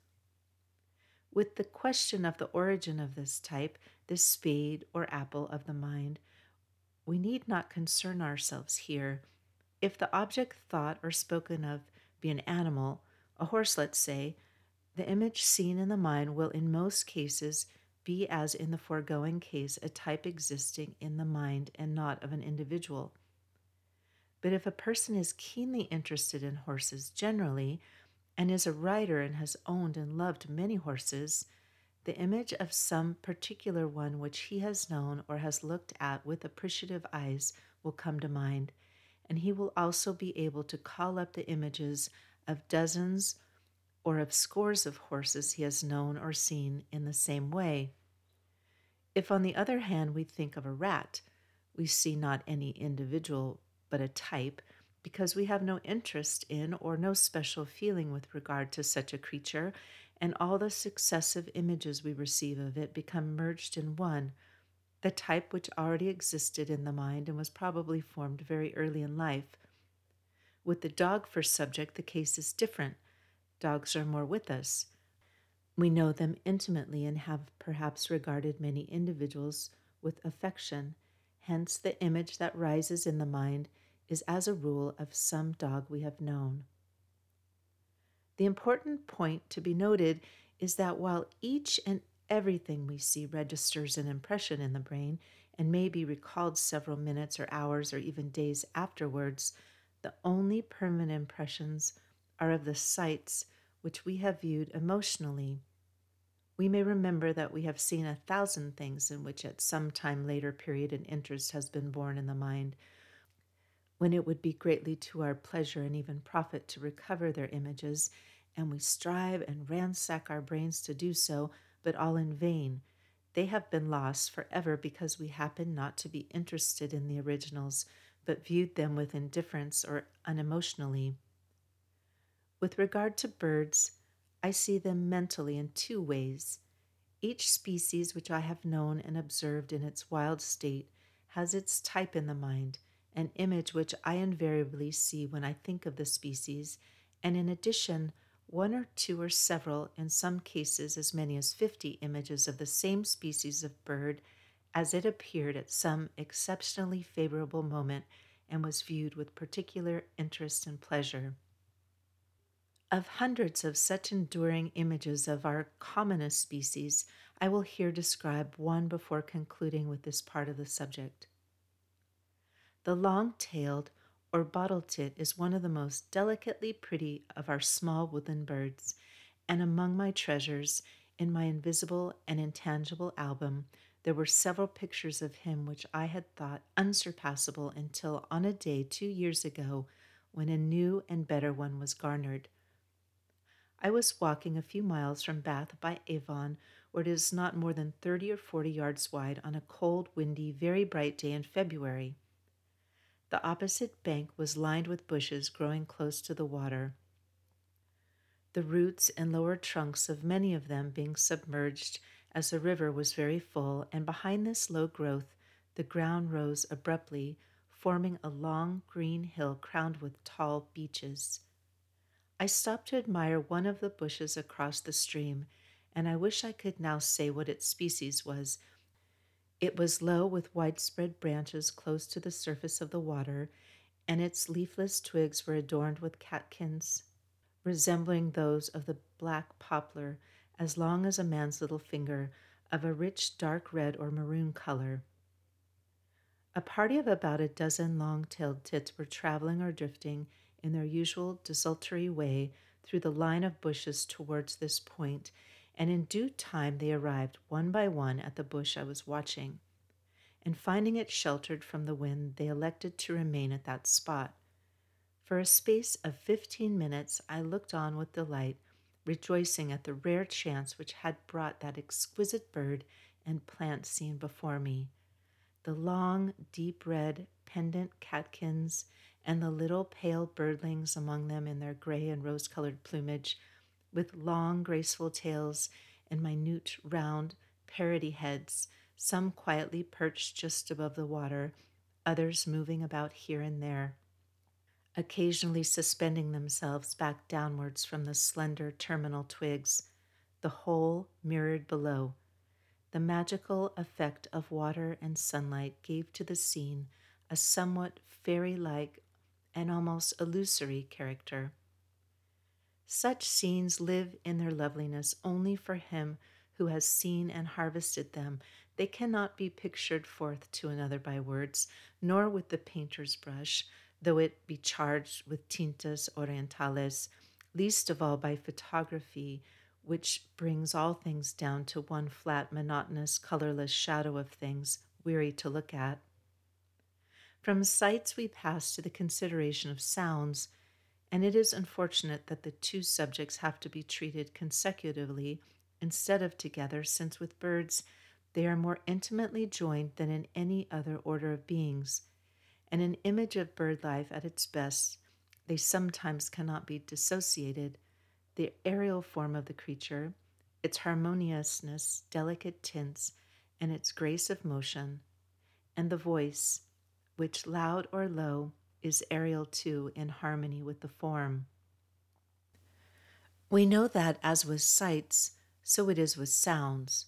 With 1.32 1.56
the 1.56 1.64
question 1.64 2.24
of 2.24 2.38
the 2.38 2.46
origin 2.46 3.00
of 3.00 3.14
this 3.14 3.40
type, 3.40 3.78
this 4.06 4.24
spade 4.24 4.84
or 4.92 5.12
apple 5.12 5.48
of 5.48 5.64
the 5.64 5.74
mind, 5.74 6.18
we 7.06 7.18
need 7.18 7.48
not 7.48 7.70
concern 7.70 8.20
ourselves 8.20 8.76
here. 8.76 9.22
If 9.80 9.98
the 9.98 10.14
object 10.16 10.56
thought 10.68 10.98
or 11.02 11.10
spoken 11.10 11.64
of 11.64 11.80
be 12.20 12.30
an 12.30 12.40
animal, 12.40 13.02
a 13.38 13.46
horse, 13.46 13.76
let's 13.76 13.98
say, 13.98 14.36
The 14.96 15.08
image 15.08 15.42
seen 15.42 15.78
in 15.78 15.88
the 15.88 15.96
mind 15.96 16.36
will, 16.36 16.50
in 16.50 16.70
most 16.70 17.06
cases, 17.06 17.66
be, 18.04 18.28
as 18.28 18.54
in 18.54 18.70
the 18.70 18.78
foregoing 18.78 19.40
case, 19.40 19.78
a 19.82 19.88
type 19.88 20.26
existing 20.26 20.94
in 21.00 21.16
the 21.16 21.24
mind 21.24 21.70
and 21.74 21.94
not 21.94 22.22
of 22.22 22.32
an 22.32 22.42
individual. 22.42 23.12
But 24.40 24.52
if 24.52 24.66
a 24.66 24.70
person 24.70 25.16
is 25.16 25.32
keenly 25.32 25.82
interested 25.82 26.42
in 26.42 26.56
horses 26.56 27.10
generally, 27.10 27.80
and 28.36 28.50
is 28.50 28.66
a 28.66 28.72
rider 28.72 29.20
and 29.20 29.36
has 29.36 29.56
owned 29.66 29.96
and 29.96 30.18
loved 30.18 30.48
many 30.48 30.74
horses, 30.74 31.46
the 32.04 32.16
image 32.16 32.52
of 32.54 32.72
some 32.72 33.16
particular 33.22 33.88
one 33.88 34.18
which 34.18 34.40
he 34.40 34.58
has 34.58 34.90
known 34.90 35.22
or 35.28 35.38
has 35.38 35.64
looked 35.64 35.92
at 35.98 36.26
with 36.26 36.44
appreciative 36.44 37.06
eyes 37.12 37.52
will 37.82 37.92
come 37.92 38.20
to 38.20 38.28
mind, 38.28 38.72
and 39.28 39.38
he 39.38 39.52
will 39.52 39.72
also 39.76 40.12
be 40.12 40.36
able 40.38 40.64
to 40.64 40.76
call 40.76 41.18
up 41.18 41.32
the 41.32 41.48
images 41.48 42.10
of 42.46 42.68
dozens 42.68 43.36
or 44.04 44.18
of 44.18 44.32
scores 44.32 44.84
of 44.86 44.98
horses 44.98 45.52
he 45.52 45.62
has 45.62 45.82
known 45.82 46.16
or 46.18 46.32
seen 46.32 46.84
in 46.92 47.06
the 47.06 47.14
same 47.14 47.50
way. 47.50 47.90
If, 49.14 49.32
on 49.32 49.42
the 49.42 49.56
other 49.56 49.78
hand, 49.78 50.14
we 50.14 50.24
think 50.24 50.56
of 50.56 50.66
a 50.66 50.72
rat, 50.72 51.22
we 51.76 51.86
see 51.86 52.14
not 52.14 52.42
any 52.46 52.70
individual 52.70 53.60
but 53.88 54.00
a 54.00 54.08
type, 54.08 54.60
because 55.02 55.34
we 55.34 55.46
have 55.46 55.62
no 55.62 55.78
interest 55.80 56.44
in 56.48 56.74
or 56.74 56.96
no 56.96 57.14
special 57.14 57.64
feeling 57.64 58.12
with 58.12 58.32
regard 58.34 58.72
to 58.72 58.82
such 58.82 59.12
a 59.12 59.18
creature, 59.18 59.72
and 60.20 60.34
all 60.38 60.58
the 60.58 60.70
successive 60.70 61.48
images 61.54 62.04
we 62.04 62.12
receive 62.12 62.58
of 62.58 62.76
it 62.76 62.94
become 62.94 63.36
merged 63.36 63.76
in 63.76 63.96
one, 63.96 64.32
the 65.02 65.10
type 65.10 65.52
which 65.52 65.70
already 65.76 66.08
existed 66.08 66.70
in 66.70 66.84
the 66.84 66.92
mind 66.92 67.28
and 67.28 67.36
was 67.36 67.50
probably 67.50 68.00
formed 68.00 68.40
very 68.40 68.74
early 68.74 69.02
in 69.02 69.16
life. 69.16 69.44
With 70.64 70.80
the 70.80 70.88
dog 70.88 71.26
for 71.26 71.42
subject, 71.42 71.94
the 71.94 72.02
case 72.02 72.38
is 72.38 72.52
different. 72.52 72.94
Dogs 73.64 73.96
are 73.96 74.04
more 74.04 74.26
with 74.26 74.50
us. 74.50 74.88
We 75.74 75.88
know 75.88 76.12
them 76.12 76.36
intimately 76.44 77.06
and 77.06 77.16
have 77.16 77.48
perhaps 77.58 78.10
regarded 78.10 78.60
many 78.60 78.82
individuals 78.82 79.70
with 80.02 80.22
affection. 80.22 80.96
Hence, 81.40 81.78
the 81.78 81.98
image 82.02 82.36
that 82.36 82.54
rises 82.54 83.06
in 83.06 83.16
the 83.16 83.24
mind 83.24 83.70
is 84.06 84.20
as 84.28 84.46
a 84.46 84.52
rule 84.52 84.94
of 84.98 85.14
some 85.14 85.52
dog 85.52 85.86
we 85.88 86.02
have 86.02 86.20
known. 86.20 86.64
The 88.36 88.44
important 88.44 89.06
point 89.06 89.48
to 89.48 89.62
be 89.62 89.72
noted 89.72 90.20
is 90.60 90.74
that 90.74 90.98
while 90.98 91.24
each 91.40 91.80
and 91.86 92.02
everything 92.28 92.86
we 92.86 92.98
see 92.98 93.24
registers 93.24 93.96
an 93.96 94.08
impression 94.08 94.60
in 94.60 94.74
the 94.74 94.78
brain 94.78 95.20
and 95.58 95.72
may 95.72 95.88
be 95.88 96.04
recalled 96.04 96.58
several 96.58 96.98
minutes 96.98 97.40
or 97.40 97.48
hours 97.50 97.94
or 97.94 97.98
even 97.98 98.28
days 98.28 98.66
afterwards, 98.74 99.54
the 100.02 100.12
only 100.22 100.60
permanent 100.60 101.12
impressions 101.12 101.94
are 102.38 102.50
of 102.50 102.66
the 102.66 102.74
sights 102.74 103.46
which 103.84 104.06
we 104.06 104.16
have 104.16 104.40
viewed 104.40 104.70
emotionally. 104.72 105.60
We 106.56 106.70
may 106.70 106.82
remember 106.82 107.34
that 107.34 107.52
we 107.52 107.62
have 107.62 107.78
seen 107.78 108.06
a 108.06 108.18
thousand 108.26 108.78
things 108.78 109.10
in 109.10 109.22
which 109.22 109.44
at 109.44 109.60
some 109.60 109.90
time 109.90 110.26
later 110.26 110.52
period 110.52 110.94
an 110.94 111.04
interest 111.04 111.52
has 111.52 111.68
been 111.68 111.90
born 111.90 112.16
in 112.16 112.26
the 112.26 112.34
mind, 112.34 112.76
when 113.98 114.14
it 114.14 114.26
would 114.26 114.40
be 114.40 114.54
greatly 114.54 114.96
to 114.96 115.22
our 115.22 115.34
pleasure 115.34 115.82
and 115.82 115.94
even 115.94 116.20
profit 116.20 116.66
to 116.68 116.80
recover 116.80 117.30
their 117.30 117.48
images, 117.48 118.10
and 118.56 118.70
we 118.70 118.78
strive 118.78 119.42
and 119.46 119.68
ransack 119.68 120.30
our 120.30 120.40
brains 120.40 120.80
to 120.80 120.94
do 120.94 121.12
so, 121.12 121.50
but 121.82 121.94
all 121.94 122.16
in 122.16 122.32
vain. 122.32 122.80
They 123.34 123.44
have 123.46 123.70
been 123.70 123.90
lost 123.90 124.30
forever 124.30 124.78
because 124.78 125.18
we 125.18 125.28
happen 125.28 125.74
not 125.74 125.98
to 125.98 126.08
be 126.08 126.28
interested 126.32 126.94
in 126.94 127.06
the 127.06 127.20
originals, 127.20 127.84
but 128.24 128.46
viewed 128.46 128.76
them 128.76 128.96
with 128.96 129.14
indifference 129.14 129.84
or 129.84 130.06
unemotionally. 130.26 131.16
With 132.64 132.78
regard 132.78 133.18
to 133.18 133.28
birds, 133.28 133.90
I 134.42 134.50
see 134.50 134.78
them 134.78 135.10
mentally 135.10 135.58
in 135.58 135.72
two 135.74 136.00
ways. 136.00 136.60
Each 137.20 137.52
species 137.52 138.14
which 138.14 138.30
I 138.30 138.40
have 138.40 138.64
known 138.64 139.02
and 139.02 139.18
observed 139.18 139.70
in 139.70 139.82
its 139.82 140.10
wild 140.10 140.40
state 140.40 140.88
has 141.32 141.52
its 141.52 141.82
type 141.82 142.16
in 142.16 142.26
the 142.26 142.32
mind 142.32 142.78
an 143.14 143.32
image 143.34 143.74
which 143.74 143.94
I 144.02 144.14
invariably 144.14 144.92
see 144.92 145.26
when 145.26 145.44
I 145.44 145.52
think 145.52 145.84
of 145.84 145.96
the 145.96 146.06
species, 146.06 146.78
and 147.22 147.36
in 147.36 147.50
addition, 147.50 148.12
one 148.46 148.72
or 148.72 148.88
two 148.96 149.20
or 149.20 149.28
several, 149.28 149.90
in 149.98 150.08
some 150.08 150.40
cases 150.40 150.96
as 150.96 151.12
many 151.12 151.36
as 151.36 151.52
fifty 151.52 151.98
images 152.00 152.48
of 152.48 152.56
the 152.56 152.64
same 152.64 153.04
species 153.04 153.62
of 153.62 153.84
bird 153.84 154.22
as 154.74 154.94
it 154.94 155.04
appeared 155.04 155.58
at 155.58 155.70
some 155.70 156.08
exceptionally 156.16 157.02
favorable 157.02 157.62
moment 157.62 158.06
and 158.48 158.64
was 158.64 158.80
viewed 158.80 159.16
with 159.16 159.34
particular 159.34 160.06
interest 160.16 160.66
and 160.66 160.80
pleasure. 160.80 161.34
Of 162.94 163.08
hundreds 163.08 163.64
of 163.64 163.76
such 163.76 164.12
enduring 164.12 164.70
images 164.76 165.26
of 165.26 165.44
our 165.44 165.68
commonest 165.80 166.40
species, 166.40 167.06
I 167.40 167.48
will 167.48 167.62
here 167.62 167.90
describe 167.90 168.54
one 168.56 168.86
before 168.86 169.20
concluding 169.20 169.88
with 169.88 170.02
this 170.02 170.22
part 170.22 170.48
of 170.48 170.56
the 170.56 170.64
subject. 170.64 171.26
The 172.84 172.94
long 172.94 173.34
tailed 173.36 173.90
or 174.32 174.44
bottle 174.44 174.80
tit 174.80 175.14
is 175.16 175.36
one 175.36 175.54
of 175.54 175.62
the 175.62 175.68
most 175.68 176.12
delicately 176.12 176.72
pretty 176.72 177.24
of 177.34 177.48
our 177.48 177.58
small 177.58 178.06
woodland 178.06 178.46
birds, 178.46 178.94
and 179.48 179.60
among 179.60 179.96
my 179.96 180.12
treasures 180.12 180.80
in 181.18 181.32
my 181.32 181.46
invisible 181.46 182.14
and 182.28 182.38
intangible 182.38 183.12
album 183.18 183.66
there 184.04 184.14
were 184.14 184.24
several 184.24 184.68
pictures 184.68 185.20
of 185.20 185.34
him 185.34 185.66
which 185.66 185.84
I 185.92 186.04
had 186.04 186.32
thought 186.36 186.62
unsurpassable 186.76 187.72
until 187.74 188.28
on 188.30 188.44
a 188.44 188.52
day 188.52 188.84
two 188.84 189.08
years 189.08 189.44
ago 189.44 189.86
when 190.30 190.48
a 190.48 190.56
new 190.56 191.02
and 191.08 191.26
better 191.26 191.52
one 191.52 191.80
was 191.80 191.92
garnered. 191.92 192.46
I 193.84 193.90
was 193.90 194.18
walking 194.18 194.56
a 194.56 194.62
few 194.62 194.82
miles 194.82 195.22
from 195.22 195.42
Bath 195.42 195.78
by 195.78 195.98
Avon, 196.06 196.56
where 196.90 197.02
it 197.02 197.06
is 197.06 197.34
not 197.34 197.54
more 197.54 197.74
than 197.74 197.92
thirty 198.00 198.32
or 198.32 198.38
forty 198.38 198.70
yards 198.70 199.12
wide, 199.12 199.42
on 199.44 199.54
a 199.54 199.60
cold, 199.60 200.08
windy, 200.14 200.52
very 200.52 200.84
bright 200.84 201.18
day 201.18 201.32
in 201.32 201.42
February. 201.42 202.16
The 203.28 203.44
opposite 203.46 204.02
bank 204.02 204.30
was 204.38 204.56
lined 204.56 204.86
with 204.86 205.06
bushes 205.06 205.50
growing 205.50 205.84
close 205.84 206.22
to 206.22 206.32
the 206.32 206.46
water, 206.46 206.94
the 208.54 208.62
roots 208.62 209.10
and 209.18 209.30
lower 209.30 209.54
trunks 209.54 210.08
of 210.08 210.24
many 210.24 210.54
of 210.54 210.68
them 210.68 210.88
being 210.88 211.14
submerged 211.14 211.98
as 212.32 212.48
the 212.48 212.60
river 212.60 212.90
was 212.90 213.12
very 213.12 213.38
full, 213.38 213.86
and 213.92 214.06
behind 214.06 214.46
this 214.46 214.70
low 214.70 214.86
growth 214.86 215.34
the 215.74 215.82
ground 215.82 216.32
rose 216.32 216.64
abruptly, 216.70 217.36
forming 217.70 218.18
a 218.24 218.30
long 218.30 218.80
green 218.86 219.24
hill 219.24 219.58
crowned 219.60 219.98
with 219.98 220.24
tall 220.24 220.70
beeches. 220.72 221.40
I 222.44 222.46
stopped 222.46 222.88
to 222.88 222.98
admire 222.98 223.40
one 223.40 223.64
of 223.64 223.80
the 223.80 223.88
bushes 223.88 224.36
across 224.36 224.78
the 224.78 224.92
stream, 224.92 225.46
and 225.94 226.06
I 226.06 226.16
wish 226.16 226.44
I 226.44 226.52
could 226.52 226.78
now 226.78 226.98
say 226.98 227.30
what 227.30 227.48
its 227.48 227.66
species 227.66 228.26
was, 228.26 228.58
it 229.62 229.78
was 229.78 230.02
low 230.02 230.26
with 230.26 230.54
widespread 230.54 231.20
branches 231.20 231.70
close 231.70 232.06
to 232.08 232.20
the 232.20 232.30
surface 232.30 232.82
of 232.82 232.90
the 232.90 233.00
water, 233.00 233.50
and 234.06 234.20
its 234.20 234.50
leafless 234.50 235.00
twigs 235.00 235.46
were 235.46 235.54
adorned 235.54 236.00
with 236.00 236.18
catkins 236.18 237.04
resembling 237.64 238.32
those 238.32 238.68
of 238.68 238.84
the 238.84 238.98
black 239.16 239.58
poplar, 239.58 240.18
as 240.58 240.76
long 240.76 241.06
as 241.06 241.18
a 241.18 241.24
man's 241.24 241.62
little 241.62 241.78
finger, 241.78 242.30
of 242.70 242.84
a 242.84 242.92
rich 242.92 243.38
dark 243.38 243.72
red 243.72 243.96
or 243.96 244.10
maroon 244.10 244.52
color. 244.52 245.02
A 246.54 246.60
party 246.60 246.98
of 246.98 247.08
about 247.08 247.40
a 247.40 247.48
dozen 247.48 247.98
long 247.98 248.26
tailed 248.26 248.64
tits 248.64 248.98
were 248.98 249.06
traveling 249.06 249.62
or 249.62 249.72
drifting 249.72 250.26
in 250.64 250.72
their 250.72 250.82
usual 250.84 251.38
desultory 251.44 252.08
way 252.08 252.52
through 252.82 253.00
the 253.00 253.12
line 253.12 253.44
of 253.44 253.60
bushes 253.60 254.04
towards 254.04 254.56
this 254.56 254.80
point, 254.80 255.30
and 255.76 255.90
in 255.90 256.04
due 256.04 256.30
time 256.30 256.78
they 256.78 256.92
arrived 256.92 257.38
one 257.48 257.70
by 257.70 257.86
one 257.86 258.18
at 258.18 258.36
the 258.36 258.42
bush 258.42 258.76
I 258.76 258.82
was 258.82 259.06
watching. 259.06 259.58
And 260.44 260.56
finding 260.56 260.96
it 260.96 261.10
sheltered 261.10 261.62
from 261.62 261.86
the 261.86 261.94
wind, 261.94 262.34
they 262.36 262.48
elected 262.48 262.98
to 262.98 263.14
remain 263.14 263.52
at 263.52 263.64
that 263.64 263.86
spot. 263.86 264.34
For 265.22 265.38
a 265.38 265.46
space 265.46 265.96
of 266.04 266.16
fifteen 266.16 266.78
minutes 266.78 267.20
I 267.28 267.40
looked 267.40 267.74
on 267.74 267.96
with 267.96 268.12
delight, 268.12 268.56
rejoicing 269.06 269.70
at 269.70 269.84
the 269.84 269.94
rare 269.94 270.24
chance 270.24 270.78
which 270.78 270.92
had 270.92 271.16
brought 271.26 271.60
that 271.60 271.78
exquisite 271.78 272.52
bird 272.52 272.84
and 273.26 273.46
plant 273.46 273.86
scene 273.86 274.16
before 274.16 274.58
me. 274.58 274.88
The 275.64 275.74
long, 275.74 276.34
deep 276.52 276.84
red, 276.86 277.26
pendant 277.46 278.00
catkins, 278.00 278.84
and 279.24 279.42
the 279.42 279.50
little 279.50 279.84
pale 279.84 280.30
birdlings 280.34 280.96
among 280.96 281.28
them 281.28 281.46
in 281.46 281.60
their 281.60 281.74
gray 281.74 282.08
and 282.08 282.22
rose 282.24 282.48
colored 282.48 282.82
plumage 282.84 283.38
with 283.92 284.14
long, 284.14 284.62
graceful 284.62 285.10
tails 285.10 285.70
and 286.10 286.22
minute, 286.22 286.76
round, 286.82 287.34
parroty 287.66 288.12
heads, 288.12 288.68
some 288.96 289.30
quietly 289.30 289.82
perched 289.82 290.36
just 290.36 290.70
above 290.70 290.94
the 290.94 291.06
water, 291.06 291.54
others 292.04 292.46
moving 292.46 292.82
about 292.82 293.12
here 293.12 293.40
and 293.40 293.62
there, 293.62 293.94
occasionally 294.96 295.62
suspending 295.62 296.32
themselves 296.32 296.94
back 296.94 297.26
downwards 297.28 297.84
from 297.84 298.04
the 298.04 298.14
slender 298.14 298.70
terminal 298.70 299.24
twigs, 299.28 299.84
the 300.40 300.48
whole 300.48 301.08
mirrored 301.22 301.66
below. 301.66 302.14
The 302.92 303.00
magical 303.00 303.72
effect 303.76 304.28
of 304.32 304.50
water 304.50 304.98
and 305.00 305.18
sunlight 305.18 305.82
gave 305.82 306.12
to 306.12 306.24
the 306.24 306.36
scene 306.36 306.86
a 307.30 307.36
somewhat 307.36 307.98
fairy 308.06 308.54
like 308.54 309.03
and 309.54 309.70
almost 309.70 310.14
illusory 310.20 310.86
character. 310.90 311.52
Such 312.86 313.26
scenes 313.26 313.80
live 313.80 314.14
in 314.24 314.38
their 314.38 314.50
loveliness 314.50 315.14
only 315.24 315.56
for 315.56 315.76
him 315.76 316.18
who 316.54 316.66
has 316.66 316.88
seen 316.88 317.30
and 317.30 317.46
harvested 317.46 318.12
them. 318.12 318.40
They 318.76 318.86
cannot 318.86 319.36
be 319.36 319.50
pictured 319.50 320.06
forth 320.06 320.50
to 320.52 320.68
another 320.68 320.98
by 320.98 321.20
words, 321.20 321.68
nor 322.00 322.28
with 322.28 322.48
the 322.48 322.58
painter's 322.58 323.16
brush, 323.16 323.66
though 324.00 324.18
it 324.18 324.46
be 324.46 324.56
charged 324.56 325.26
with 325.26 325.48
tintas 325.48 326.08
orientales, 326.16 327.08
least 327.54 327.90
of 327.90 328.02
all 328.02 328.16
by 328.16 328.36
photography, 328.36 329.42
which 329.82 330.24
brings 330.36 330.74
all 330.74 330.94
things 330.94 331.32
down 331.32 331.64
to 331.64 331.82
one 331.82 332.08
flat, 332.08 332.52
monotonous, 332.52 333.18
colorless 333.18 333.70
shadow 333.70 334.16
of 334.16 334.30
things, 334.30 334.78
weary 335.04 335.32
to 335.32 335.48
look 335.48 335.74
at. 335.74 335.98
From 337.44 337.62
sights, 337.62 338.16
we 338.16 338.26
pass 338.26 338.74
to 338.74 338.80
the 338.80 338.88
consideration 338.88 339.70
of 339.70 339.78
sounds, 339.78 340.48
and 341.12 341.22
it 341.22 341.34
is 341.34 341.52
unfortunate 341.52 342.28
that 342.28 342.42
the 342.42 342.52
two 342.52 342.80
subjects 342.80 343.36
have 343.36 343.60
to 343.60 343.68
be 343.68 343.82
treated 343.82 344.32
consecutively 344.32 345.42
instead 345.78 346.22
of 346.22 346.38
together, 346.38 346.82
since 346.84 347.20
with 347.20 347.38
birds 347.38 347.82
they 348.32 348.46
are 348.46 348.56
more 348.56 348.78
intimately 348.86 349.44
joined 349.44 349.90
than 349.96 350.10
in 350.10 350.26
any 350.34 350.66
other 350.70 350.96
order 351.04 351.34
of 351.34 351.46
beings. 351.46 352.00
And 352.72 352.80
an 352.80 352.96
image 353.04 353.36
of 353.36 353.54
bird 353.54 353.84
life 353.84 354.06
at 354.10 354.24
its 354.24 354.46
best, 354.46 354.96
they 355.46 355.58
sometimes 355.58 356.30
cannot 356.30 356.66
be 356.66 356.78
dissociated. 356.78 357.76
The 358.36 358.54
aerial 358.64 359.02
form 359.02 359.36
of 359.36 359.44
the 359.44 359.52
creature, 359.52 360.14
its 360.62 360.78
harmoniousness, 360.78 362.04
delicate 362.10 362.62
tints, 362.62 363.12
and 363.60 363.70
its 363.70 363.92
grace 363.92 364.30
of 364.30 364.46
motion, 364.46 365.00
and 365.76 365.90
the 365.90 365.98
voice, 365.98 366.62
which 367.16 367.46
loud 367.46 367.86
or 367.92 368.08
low 368.08 368.52
is 368.82 369.04
aerial 369.10 369.44
too 369.44 369.90
in 369.94 370.08
harmony 370.08 370.62
with 370.62 370.80
the 370.80 370.88
form. 370.88 371.46
We 373.50 373.66
know 373.66 373.88
that, 373.88 374.18
as 374.22 374.44
with 374.44 374.62
sights, 374.62 375.32
so 375.62 375.88
it 375.88 375.98
is 375.98 376.16
with 376.16 376.28
sounds. 376.28 377.06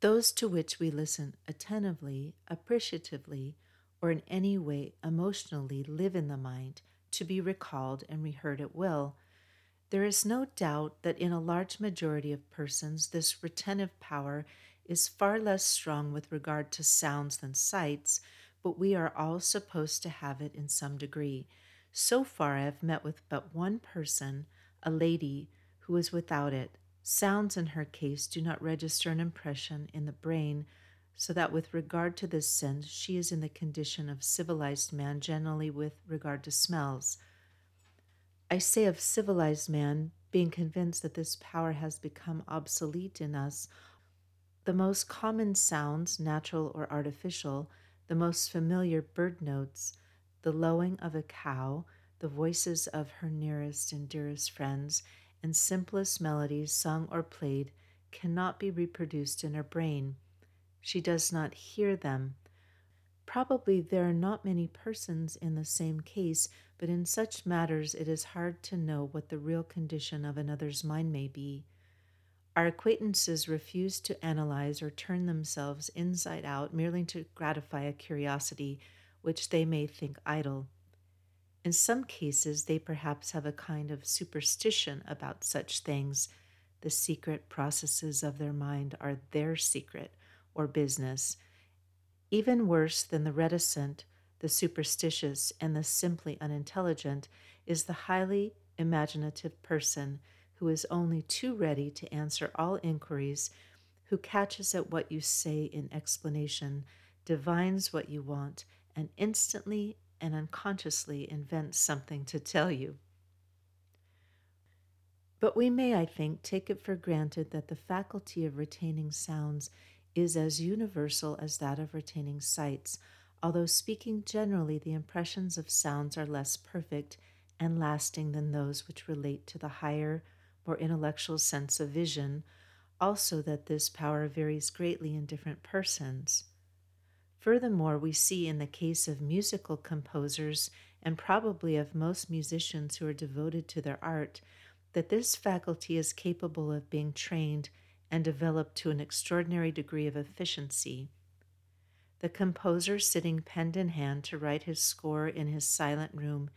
Those 0.00 0.30
to 0.32 0.46
which 0.46 0.78
we 0.78 0.90
listen 0.90 1.34
attentively, 1.48 2.34
appreciatively, 2.46 3.56
or 4.00 4.10
in 4.10 4.22
any 4.28 4.58
way 4.58 4.94
emotionally 5.02 5.82
live 5.82 6.14
in 6.14 6.28
the 6.28 6.36
mind 6.36 6.82
to 7.12 7.24
be 7.24 7.40
recalled 7.40 8.04
and 8.08 8.22
reheard 8.22 8.60
at 8.60 8.76
will. 8.76 9.16
There 9.90 10.04
is 10.04 10.24
no 10.24 10.46
doubt 10.54 11.02
that 11.02 11.18
in 11.18 11.32
a 11.32 11.40
large 11.40 11.80
majority 11.80 12.32
of 12.32 12.50
persons, 12.50 13.08
this 13.08 13.42
retentive 13.42 13.98
power 13.98 14.46
is 14.84 15.08
far 15.08 15.40
less 15.40 15.64
strong 15.64 16.12
with 16.12 16.30
regard 16.30 16.70
to 16.72 16.84
sounds 16.84 17.38
than 17.38 17.54
sights, 17.54 18.20
but 18.62 18.78
we 18.78 18.94
are 18.94 19.12
all 19.16 19.40
supposed 19.40 20.02
to 20.02 20.08
have 20.08 20.40
it 20.40 20.54
in 20.54 20.68
some 20.68 20.96
degree. 20.96 21.46
So 21.92 22.24
far, 22.24 22.56
I 22.56 22.64
have 22.64 22.82
met 22.82 23.04
with 23.04 23.22
but 23.28 23.54
one 23.54 23.78
person, 23.78 24.46
a 24.82 24.90
lady, 24.90 25.48
who 25.80 25.96
is 25.96 26.12
without 26.12 26.52
it, 26.52 26.70
Sounds 27.10 27.56
in 27.56 27.68
her 27.68 27.86
case 27.86 28.26
do 28.26 28.42
not 28.42 28.62
register 28.62 29.10
an 29.10 29.18
impression 29.18 29.88
in 29.94 30.04
the 30.04 30.12
brain, 30.12 30.66
so 31.16 31.32
that 31.32 31.50
with 31.50 31.72
regard 31.72 32.18
to 32.18 32.26
this 32.26 32.46
sense, 32.46 32.86
she 32.86 33.16
is 33.16 33.32
in 33.32 33.40
the 33.40 33.48
condition 33.48 34.10
of 34.10 34.22
civilized 34.22 34.92
man 34.92 35.20
generally 35.20 35.70
with 35.70 35.94
regard 36.06 36.44
to 36.44 36.50
smells. 36.50 37.16
I 38.50 38.58
say 38.58 38.84
of 38.84 39.00
civilized 39.00 39.70
man, 39.70 40.10
being 40.30 40.50
convinced 40.50 41.00
that 41.00 41.14
this 41.14 41.38
power 41.40 41.72
has 41.72 41.98
become 41.98 42.42
obsolete 42.46 43.22
in 43.22 43.34
us. 43.34 43.68
The 44.66 44.74
most 44.74 45.08
common 45.08 45.54
sounds, 45.54 46.20
natural 46.20 46.70
or 46.74 46.92
artificial, 46.92 47.70
the 48.08 48.14
most 48.14 48.50
familiar 48.50 49.00
bird 49.00 49.40
notes, 49.40 49.96
the 50.42 50.52
lowing 50.52 50.98
of 51.00 51.14
a 51.14 51.22
cow, 51.22 51.84
the 52.18 52.28
voices 52.28 52.86
of 52.88 53.10
her 53.10 53.30
nearest 53.30 53.92
and 53.92 54.08
dearest 54.08 54.50
friends, 54.50 55.02
and 55.42 55.54
simplest 55.54 56.20
melodies 56.20 56.72
sung 56.72 57.06
or 57.12 57.22
played 57.22 57.70
cannot 58.10 58.58
be 58.58 58.70
reproduced 58.70 59.44
in 59.44 59.54
her 59.54 59.62
brain. 59.62 60.16
She 60.80 61.00
does 61.00 61.32
not 61.32 61.54
hear 61.54 61.96
them. 61.96 62.34
Probably 63.26 63.80
there 63.82 64.08
are 64.08 64.14
not 64.14 64.44
many 64.44 64.66
persons 64.66 65.36
in 65.36 65.54
the 65.54 65.64
same 65.64 66.00
case, 66.00 66.48
but 66.78 66.88
in 66.88 67.04
such 67.04 67.44
matters 67.44 67.94
it 67.94 68.08
is 68.08 68.24
hard 68.24 68.62
to 68.64 68.76
know 68.76 69.08
what 69.12 69.28
the 69.28 69.38
real 69.38 69.62
condition 69.62 70.24
of 70.24 70.38
another's 70.38 70.82
mind 70.82 71.12
may 71.12 71.28
be. 71.28 71.66
Our 72.58 72.66
acquaintances 72.66 73.48
refuse 73.48 74.00
to 74.00 74.24
analyze 74.24 74.82
or 74.82 74.90
turn 74.90 75.26
themselves 75.26 75.90
inside 75.90 76.44
out 76.44 76.74
merely 76.74 77.04
to 77.04 77.24
gratify 77.36 77.82
a 77.82 77.92
curiosity 77.92 78.80
which 79.22 79.50
they 79.50 79.64
may 79.64 79.86
think 79.86 80.18
idle. 80.26 80.66
In 81.64 81.72
some 81.72 82.02
cases, 82.02 82.64
they 82.64 82.80
perhaps 82.80 83.30
have 83.30 83.46
a 83.46 83.52
kind 83.52 83.92
of 83.92 84.04
superstition 84.04 85.04
about 85.06 85.44
such 85.44 85.84
things. 85.84 86.30
The 86.80 86.90
secret 86.90 87.48
processes 87.48 88.24
of 88.24 88.38
their 88.38 88.52
mind 88.52 88.96
are 89.00 89.20
their 89.30 89.54
secret 89.54 90.16
or 90.52 90.66
business. 90.66 91.36
Even 92.32 92.66
worse 92.66 93.04
than 93.04 93.22
the 93.22 93.30
reticent, 93.30 94.04
the 94.40 94.48
superstitious, 94.48 95.52
and 95.60 95.76
the 95.76 95.84
simply 95.84 96.36
unintelligent 96.40 97.28
is 97.66 97.84
the 97.84 97.92
highly 97.92 98.54
imaginative 98.76 99.62
person 99.62 100.18
who 100.58 100.68
is 100.68 100.86
only 100.90 101.22
too 101.22 101.54
ready 101.54 101.90
to 101.90 102.12
answer 102.12 102.50
all 102.54 102.76
inquiries, 102.76 103.50
who 104.04 104.18
catches 104.18 104.74
at 104.74 104.90
what 104.90 105.10
you 105.12 105.20
say 105.20 105.64
in 105.64 105.88
explanation, 105.92 106.84
divines 107.24 107.92
what 107.92 108.08
you 108.08 108.22
want, 108.22 108.64
and 108.96 109.08
instantly 109.16 109.96
and 110.20 110.34
unconsciously 110.34 111.30
invents 111.30 111.78
something 111.78 112.24
to 112.24 112.40
tell 112.40 112.70
you. 112.70 112.96
But 115.40 115.56
we 115.56 115.70
may, 115.70 115.94
I 115.94 116.04
think, 116.04 116.42
take 116.42 116.68
it 116.68 116.82
for 116.82 116.96
granted 116.96 117.52
that 117.52 117.68
the 117.68 117.76
faculty 117.76 118.44
of 118.44 118.56
retaining 118.58 119.12
sounds 119.12 119.70
is 120.14 120.36
as 120.36 120.60
universal 120.60 121.38
as 121.40 121.58
that 121.58 121.78
of 121.78 121.94
retaining 121.94 122.40
sights, 122.40 122.98
although 123.40 123.66
speaking 123.66 124.24
generally, 124.26 124.78
the 124.78 124.94
impressions 124.94 125.56
of 125.56 125.70
sounds 125.70 126.18
are 126.18 126.26
less 126.26 126.56
perfect 126.56 127.18
and 127.60 127.78
lasting 127.78 128.32
than 128.32 128.50
those 128.50 128.88
which 128.88 129.06
relate 129.06 129.46
to 129.46 129.58
the 129.58 129.68
higher, 129.68 130.24
more 130.68 130.76
intellectual 130.76 131.38
sense 131.38 131.80
of 131.80 131.88
vision, 131.88 132.44
also 133.00 133.40
that 133.40 133.66
this 133.66 133.88
power 133.88 134.28
varies 134.28 134.68
greatly 134.68 135.14
in 135.14 135.24
different 135.24 135.62
persons. 135.62 136.44
Furthermore, 137.38 137.96
we 137.96 138.12
see 138.12 138.46
in 138.46 138.58
the 138.58 138.66
case 138.66 139.08
of 139.08 139.18
musical 139.20 139.78
composers, 139.78 140.70
and 141.02 141.16
probably 141.16 141.76
of 141.76 141.94
most 141.94 142.28
musicians 142.28 142.96
who 142.96 143.06
are 143.06 143.14
devoted 143.14 143.66
to 143.66 143.80
their 143.80 143.98
art, 144.02 144.42
that 144.92 145.08
this 145.08 145.34
faculty 145.34 145.96
is 145.96 146.12
capable 146.12 146.70
of 146.70 146.90
being 146.90 147.14
trained 147.14 147.70
and 148.10 148.22
developed 148.22 148.76
to 148.76 148.90
an 148.90 149.00
extraordinary 149.00 149.72
degree 149.72 150.06
of 150.06 150.16
efficiency. 150.16 151.08
The 152.20 152.28
composer, 152.28 152.98
sitting 152.98 153.40
pen 153.40 153.72
in 153.74 153.88
hand 153.88 154.24
to 154.24 154.36
write 154.36 154.64
his 154.64 154.82
score 154.82 155.28
in 155.28 155.46
his 155.46 155.66
silent 155.66 156.12
room, 156.14 156.50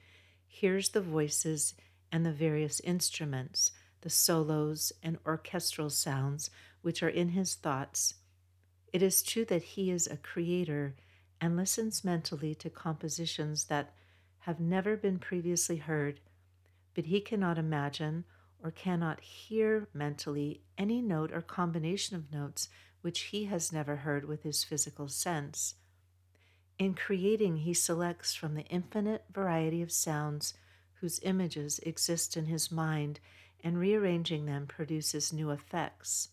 hears 0.47 0.89
the 0.89 1.01
voices 1.01 1.75
and 2.11 2.25
the 2.25 2.33
various 2.33 2.81
instruments, 2.81 3.71
the 4.01 4.09
solos 4.09 4.91
and 5.01 5.17
orchestral 5.25 5.89
sounds 5.89 6.49
which 6.81 7.01
are 7.03 7.09
in 7.09 7.29
his 7.29 7.55
thoughts 7.55 8.15
it 8.93 9.01
is 9.01 9.23
true 9.23 9.45
that 9.45 9.63
he 9.63 9.89
is 9.89 10.07
a 10.07 10.17
creator 10.17 10.95
and 11.39 11.55
listens 11.55 12.03
mentally 12.03 12.53
to 12.55 12.69
compositions 12.69 13.65
that 13.65 13.93
have 14.39 14.59
never 14.59 14.97
been 14.97 15.17
previously 15.17 15.77
heard, 15.77 16.19
but 16.93 17.05
he 17.05 17.21
cannot 17.21 17.57
imagine 17.57 18.25
or 18.61 18.71
cannot 18.71 19.21
hear 19.21 19.87
mentally 19.93 20.61
any 20.77 21.01
note 21.01 21.31
or 21.31 21.41
combination 21.41 22.15
of 22.15 22.31
notes 22.31 22.69
which 23.01 23.21
he 23.21 23.45
has 23.45 23.71
never 23.71 23.97
heard 23.97 24.25
with 24.25 24.43
his 24.43 24.63
physical 24.63 25.07
sense. 25.07 25.75
In 26.77 26.93
creating, 26.93 27.57
he 27.57 27.73
selects 27.73 28.35
from 28.35 28.55
the 28.55 28.65
infinite 28.65 29.23
variety 29.31 29.81
of 29.81 29.91
sounds 29.91 30.53
whose 30.95 31.19
images 31.23 31.79
exist 31.79 32.37
in 32.37 32.45
his 32.45 32.71
mind, 32.71 33.19
and 33.63 33.77
rearranging 33.77 34.45
them 34.45 34.67
produces 34.67 35.33
new 35.33 35.51
effects. 35.51 36.29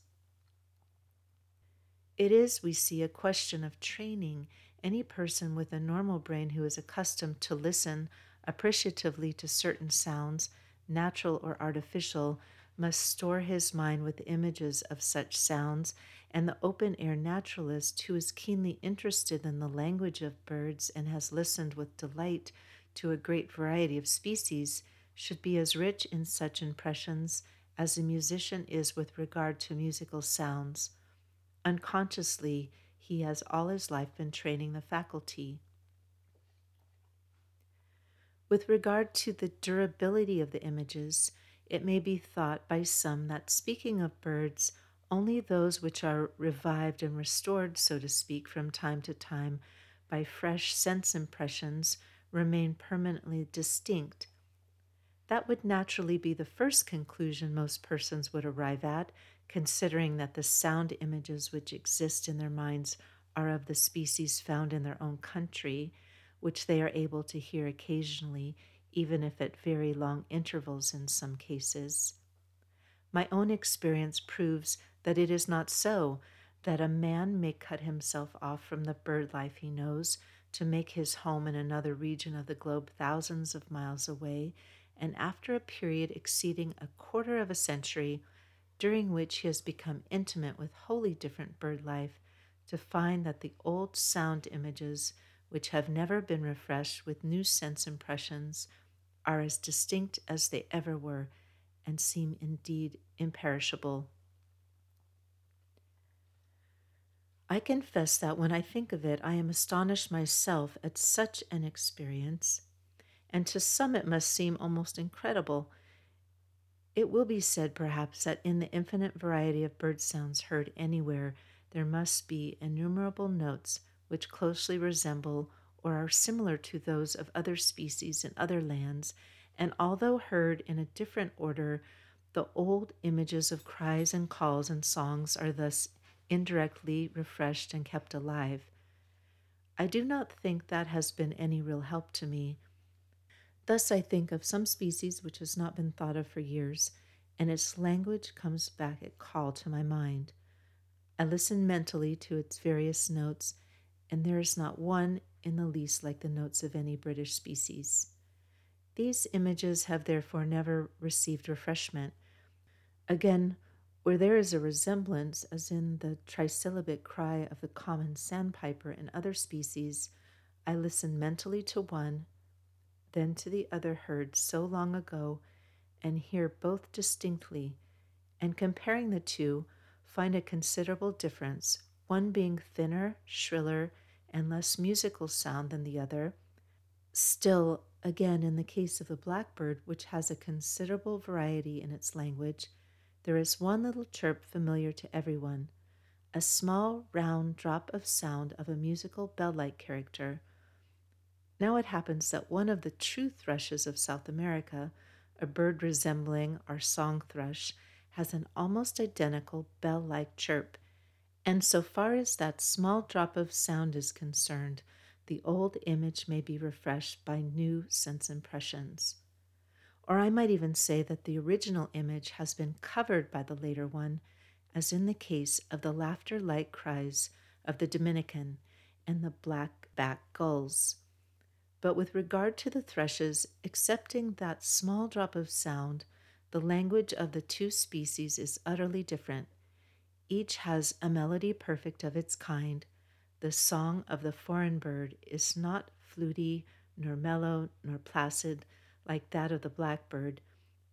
It 2.16 2.32
is, 2.32 2.62
we 2.62 2.72
see, 2.72 3.02
a 3.02 3.08
question 3.08 3.62
of 3.62 3.78
training 3.80 4.48
any 4.82 5.02
person 5.02 5.54
with 5.54 5.72
a 5.72 5.80
normal 5.80 6.18
brain 6.18 6.50
who 6.50 6.64
is 6.64 6.78
accustomed 6.78 7.40
to 7.42 7.54
listen 7.54 8.08
appreciatively 8.44 9.32
to 9.34 9.48
certain 9.48 9.90
sounds, 9.90 10.50
natural 10.88 11.40
or 11.42 11.56
artificial, 11.60 12.40
must 12.76 13.00
store 13.00 13.40
his 13.40 13.74
mind 13.74 14.04
with 14.04 14.22
images 14.26 14.82
of 14.82 15.02
such 15.02 15.36
sounds, 15.36 15.94
and 16.30 16.48
the 16.48 16.56
open 16.62 16.94
air 16.98 17.16
naturalist 17.16 18.00
who 18.02 18.14
is 18.14 18.32
keenly 18.32 18.78
interested 18.82 19.44
in 19.44 19.58
the 19.58 19.68
language 19.68 20.22
of 20.22 20.44
birds 20.46 20.90
and 20.90 21.08
has 21.08 21.32
listened 21.32 21.74
with 21.74 21.96
delight 21.96 22.52
to 22.94 23.10
a 23.10 23.16
great 23.16 23.50
variety 23.50 23.98
of 23.98 24.06
species 24.06 24.82
should 25.18 25.42
be 25.42 25.59
as 25.59 25.74
rich 25.74 26.04
in 26.12 26.24
such 26.24 26.62
impressions 26.62 27.42
as 27.76 27.98
a 27.98 28.02
musician 28.02 28.64
is 28.68 28.94
with 28.94 29.18
regard 29.18 29.59
to 29.59 29.74
musical 29.74 30.22
sounds. 30.22 30.90
Unconsciously, 31.64 32.70
he 32.96 33.22
has 33.22 33.42
all 33.50 33.66
his 33.66 33.90
life 33.90 34.14
been 34.16 34.31
training 34.31 34.74
the 34.74 34.81
faculty. 34.81 35.59
With 38.48 38.68
regard 38.68 39.12
to 39.14 39.33
the 39.33 39.48
durability 39.48 40.40
of 40.40 40.52
the 40.52 40.62
images, 40.62 41.33
it 41.66 41.85
may 41.85 41.98
be 41.98 42.16
thought 42.16 42.68
by 42.68 42.85
some 42.85 43.26
that 43.26 43.50
speaking 43.50 44.00
of 44.00 44.20
birds, 44.20 44.70
only 45.11 45.40
those 45.40 45.83
which 45.83 46.04
are 46.04 46.31
revived 46.38 47.02
and 47.02 47.16
restored, 47.16 47.76
so 47.76 47.98
to 47.98 48.09
speak, 48.09 48.46
from 48.46 48.70
time 48.70 49.02
to 49.02 49.14
time 49.14 49.59
by 50.09 50.22
fresh 50.22 50.72
sense 50.72 51.16
impressions 51.16 51.98
remain 52.31 52.74
permanently 52.74 53.48
distinct. 53.50 54.28
That 55.28 55.46
would 55.46 55.64
naturally 55.64 56.18
be 56.18 56.34
the 56.34 56.44
first 56.44 56.86
conclusion 56.86 57.54
most 57.54 57.82
persons 57.82 58.32
would 58.32 58.44
arrive 58.44 58.84
at, 58.84 59.12
considering 59.46 60.16
that 60.16 60.34
the 60.34 60.42
sound 60.42 60.94
images 61.00 61.52
which 61.52 61.72
exist 61.72 62.28
in 62.28 62.38
their 62.38 62.50
minds 62.50 62.96
are 63.36 63.48
of 63.48 63.66
the 63.66 63.74
species 63.74 64.40
found 64.40 64.72
in 64.72 64.82
their 64.82 65.00
own 65.02 65.18
country, 65.18 65.92
which 66.40 66.66
they 66.66 66.82
are 66.82 66.90
able 66.94 67.22
to 67.24 67.38
hear 67.38 67.66
occasionally, 67.66 68.56
even 68.92 69.22
if 69.22 69.40
at 69.40 69.56
very 69.56 69.92
long 69.92 70.24
intervals 70.30 70.94
in 70.94 71.08
some 71.08 71.36
cases. 71.36 72.14
My 73.12 73.28
own 73.30 73.50
experience 73.50 74.20
proves 74.20 74.78
that 75.02 75.18
it 75.18 75.30
is 75.30 75.48
not 75.48 75.70
so, 75.70 76.20
that 76.64 76.80
a 76.80 76.88
man 76.88 77.40
may 77.40 77.52
cut 77.52 77.80
himself 77.80 78.30
off 78.42 78.64
from 78.64 78.84
the 78.84 78.94
bird 78.94 79.32
life 79.32 79.56
he 79.56 79.70
knows 79.70 80.18
to 80.52 80.64
make 80.64 80.90
his 80.90 81.14
home 81.14 81.46
in 81.46 81.54
another 81.54 81.94
region 81.94 82.34
of 82.34 82.46
the 82.46 82.54
globe 82.54 82.90
thousands 82.98 83.54
of 83.54 83.70
miles 83.70 84.08
away, 84.08 84.54
and 84.98 85.16
after 85.16 85.54
a 85.54 85.61
period 85.61 86.11
exceeding 86.11 86.74
a 86.78 86.88
quarter 86.98 87.38
of 87.38 87.50
a 87.50 87.54
century, 87.54 88.22
during 88.78 89.12
which 89.12 89.38
he 89.38 89.48
has 89.48 89.61
become 89.61 90.04
intimate 90.11 90.58
with 90.58 90.72
wholly 90.72 91.14
different 91.14 91.58
bird 91.58 91.84
life, 91.84 92.20
to 92.68 92.78
find 92.78 93.24
that 93.24 93.40
the 93.40 93.54
old 93.64 93.96
sound 93.96 94.46
images, 94.52 95.14
which 95.48 95.70
have 95.70 95.88
never 95.88 96.20
been 96.20 96.42
refreshed 96.42 97.06
with 97.06 97.24
new 97.24 97.42
sense 97.42 97.87
impressions, 97.87 98.68
are 99.24 99.40
as 99.40 99.58
distinct 99.58 100.18
as 100.28 100.48
they 100.48 100.66
ever 100.70 100.96
were 100.96 101.28
and 101.87 102.00
seem 102.00 102.37
indeed 102.40 102.98
imperishable. 103.16 104.08
I 107.50 107.61
confess 107.61 108.18
that 108.18 108.37
when 108.37 108.52
I 108.52 108.61
think 108.61 108.92
of 108.92 109.06
it, 109.06 109.20
I 109.24 109.34
am 109.34 109.48
astonished 109.48 110.11
myself 110.11 110.76
at 110.84 110.98
such 110.98 111.42
an 111.50 111.64
experience, 111.64 112.61
and 113.30 113.46
to 113.46 113.60
some 113.60 113.94
it 113.94 114.06
must 114.06 114.28
seem 114.28 114.56
almost 114.58 114.98
incredible. 114.98 115.70
It 116.94 117.10
will 117.10 117.24
be 117.24 117.40
said, 117.40 117.74
perhaps, 117.74 118.24
that 118.24 118.40
in 118.44 118.58
the 118.58 118.70
infinite 118.72 119.14
variety 119.14 119.64
of 119.64 119.78
bird 119.78 120.00
sounds 120.00 120.42
heard 120.42 120.72
anywhere, 120.76 121.34
there 121.70 121.84
must 121.84 122.28
be 122.28 122.56
innumerable 122.60 123.28
notes 123.28 123.80
which 124.08 124.30
closely 124.30 124.78
resemble 124.78 125.50
or 125.82 125.94
are 125.94 126.08
similar 126.08 126.56
to 126.56 126.78
those 126.78 127.14
of 127.14 127.30
other 127.34 127.56
species 127.56 128.24
in 128.24 128.32
other 128.36 128.60
lands, 128.60 129.14
and 129.56 129.72
although 129.78 130.18
heard 130.18 130.62
in 130.66 130.78
a 130.78 130.86
different 130.86 131.32
order, 131.36 131.82
the 132.32 132.46
old 132.54 132.92
images 133.02 133.52
of 133.52 133.64
cries 133.64 134.12
and 134.12 134.28
calls 134.28 134.70
and 134.70 134.84
songs 134.84 135.36
are 135.36 135.52
thus 135.52 135.88
indirectly 136.30 137.10
refreshed 137.14 137.74
and 137.74 137.84
kept 137.84 138.14
alive. 138.14 138.62
I 139.78 139.86
do 139.86 140.04
not 140.04 140.32
think 140.32 140.66
that 140.68 140.88
has 140.88 141.12
been 141.12 141.32
any 141.34 141.62
real 141.62 141.82
help 141.82 142.12
to 142.14 142.26
me. 142.26 142.58
Thus, 143.68 143.92
I 143.92 144.00
think 144.00 144.33
of 144.33 144.46
some 144.46 144.64
species 144.64 145.22
which 145.22 145.40
has 145.40 145.54
not 145.54 145.76
been 145.76 145.92
thought 145.92 146.16
of 146.16 146.26
for 146.26 146.40
years, 146.40 146.92
and 147.38 147.50
its 147.50 147.76
language 147.76 148.35
comes 148.35 148.70
back 148.70 149.02
at 149.02 149.18
call 149.18 149.52
to 149.52 149.68
my 149.68 149.83
mind. 149.83 150.33
I 151.18 151.24
listen 151.24 151.66
mentally 151.66 152.16
to 152.16 152.38
its 152.38 152.59
various 152.59 153.11
notes, 153.11 153.57
and 154.11 154.24
there 154.24 154.38
is 154.38 154.57
not 154.57 154.78
one 154.78 155.20
in 155.44 155.57
the 155.57 155.66
least 155.66 156.02
like 156.02 156.20
the 156.20 156.31
notes 156.31 156.62
of 156.62 156.74
any 156.74 156.96
British 156.96 157.35
species. 157.35 158.07
These 158.94 159.26
images 159.35 159.85
have 159.85 160.04
therefore 160.04 160.46
never 160.46 160.90
received 160.98 161.46
refreshment. 161.46 162.14
Again, 163.07 163.57
where 164.02 164.16
there 164.16 164.38
is 164.38 164.54
a 164.54 164.61
resemblance, 164.61 165.44
as 165.52 165.70
in 165.70 165.98
the 165.98 166.16
trisyllabic 166.26 167.02
cry 167.02 167.46
of 167.50 167.61
the 167.61 167.68
common 167.68 168.16
sandpiper 168.16 168.92
and 168.92 169.11
other 169.12 169.35
species, 169.35 170.09
I 170.66 170.74
listen 170.74 171.18
mentally 171.18 171.62
to 171.64 171.83
one, 171.83 172.24
then 173.18 173.35
to 173.35 173.50
the 173.50 173.66
other 173.72 173.94
heard 173.94 174.37
so 174.37 174.64
long 174.64 174.94
ago, 174.94 175.40
and 176.04 176.20
hear 176.20 176.48
both 176.61 176.92
distinctly, 176.92 177.76
and 178.40 178.57
comparing 178.57 179.11
the 179.11 179.18
two, 179.18 179.66
find 180.04 180.37
a 180.37 180.40
considerable 180.40 181.11
difference, 181.11 181.83
one 182.07 182.31
being 182.31 182.61
thinner, 182.76 183.16
shriller, 183.24 183.92
and 184.33 184.48
less 184.48 184.78
musical 184.78 185.26
sound 185.26 185.70
than 185.70 185.83
the 185.83 185.98
other. 185.98 186.33
Still, 187.12 187.83
again, 188.04 188.44
in 188.44 188.54
the 188.54 188.62
case 188.62 189.00
of 189.00 189.09
the 189.09 189.16
blackbird, 189.16 189.81
which 189.85 190.04
has 190.04 190.31
a 190.31 190.37
considerable 190.37 191.18
variety 191.18 191.83
in 191.83 191.90
its 191.90 192.14
language, 192.14 192.68
there 193.24 193.37
is 193.37 193.61
one 193.61 193.83
little 193.83 194.04
chirp 194.12 194.44
familiar 194.44 194.92
to 194.92 195.16
everyone, 195.16 195.70
a 196.33 196.40
small 196.40 197.09
round 197.12 197.57
drop 197.57 197.90
of 197.92 198.07
sound 198.07 198.54
of 198.59 198.68
a 198.68 198.76
musical 198.76 199.26
bell 199.26 199.52
like 199.52 199.76
character. 199.76 200.40
Now 201.60 201.76
it 201.76 201.86
happens 201.86 202.30
that 202.30 202.50
one 202.50 202.68
of 202.68 202.82
the 202.82 202.90
true 202.90 203.30
thrushes 203.30 203.86
of 203.86 203.98
South 203.98 204.28
America, 204.28 204.92
a 205.40 205.46
bird 205.46 205.82
resembling 205.82 206.60
our 206.68 206.78
song 206.78 207.22
thrush, 207.28 207.74
has 208.10 208.32
an 208.32 208.46
almost 208.56 209.00
identical 209.00 209.68
bell 209.80 210.00
like 210.00 210.36
chirp, 210.36 210.76
and 211.44 211.64
so 211.64 211.82
far 211.82 212.14
as 212.14 212.36
that 212.36 212.60
small 212.60 213.02
drop 213.02 213.36
of 213.36 213.52
sound 213.52 213.96
is 213.96 214.12
concerned, 214.12 214.82
the 215.26 215.40
old 215.44 215.76
image 215.86 216.28
may 216.28 216.40
be 216.40 216.58
refreshed 216.58 217.24
by 217.24 217.40
new 217.40 217.84
sense 217.88 218.28
impressions. 218.28 219.16
Or 220.06 220.18
I 220.18 220.30
might 220.30 220.50
even 220.50 220.74
say 220.74 221.02
that 221.02 221.24
the 221.24 221.38
original 221.38 221.90
image 221.92 222.30
has 222.30 222.54
been 222.54 222.76
covered 222.80 223.30
by 223.30 223.42
the 223.42 223.54
later 223.54 223.86
one, 223.86 224.20
as 224.74 224.92
in 224.92 225.06
the 225.06 225.14
case 225.14 225.60
of 225.70 225.82
the 225.82 225.92
laughter 225.92 226.40
like 226.40 226.72
cries 226.72 227.30
of 227.64 227.78
the 227.78 227.86
Dominican 227.86 228.58
and 229.06 229.22
the 229.22 229.30
black 229.30 229.88
back 229.96 230.32
gulls. 230.32 230.96
But 231.80 231.94
with 231.94 232.14
regard 232.14 232.56
to 232.58 232.70
the 232.70 232.82
thrushes, 232.82 233.46
excepting 233.62 234.32
that 234.38 234.64
small 234.64 235.06
drop 235.06 235.36
of 235.36 235.50
sound, 235.50 236.04
the 236.50 236.60
language 236.60 237.12
of 237.12 237.32
the 237.32 237.40
two 237.40 237.70
species 237.70 238.38
is 238.38 238.58
utterly 238.66 239.02
different. 239.02 239.48
Each 240.28 240.56
has 240.56 240.94
a 241.00 241.08
melody 241.08 241.52
perfect 241.52 242.04
of 242.04 242.16
its 242.16 242.34
kind. 242.34 242.84
The 243.40 243.52
song 243.52 244.04
of 244.08 244.22
the 244.22 244.32
foreign 244.32 244.78
bird 244.78 245.16
is 245.26 245.56
not 245.56 245.90
fluty, 246.00 246.66
nor 246.96 247.16
mellow, 247.16 247.68
nor 247.84 247.98
placid 247.98 248.64
like 249.06 249.30
that 249.30 249.52
of 249.52 249.62
the 249.62 249.70
blackbird, 249.70 250.40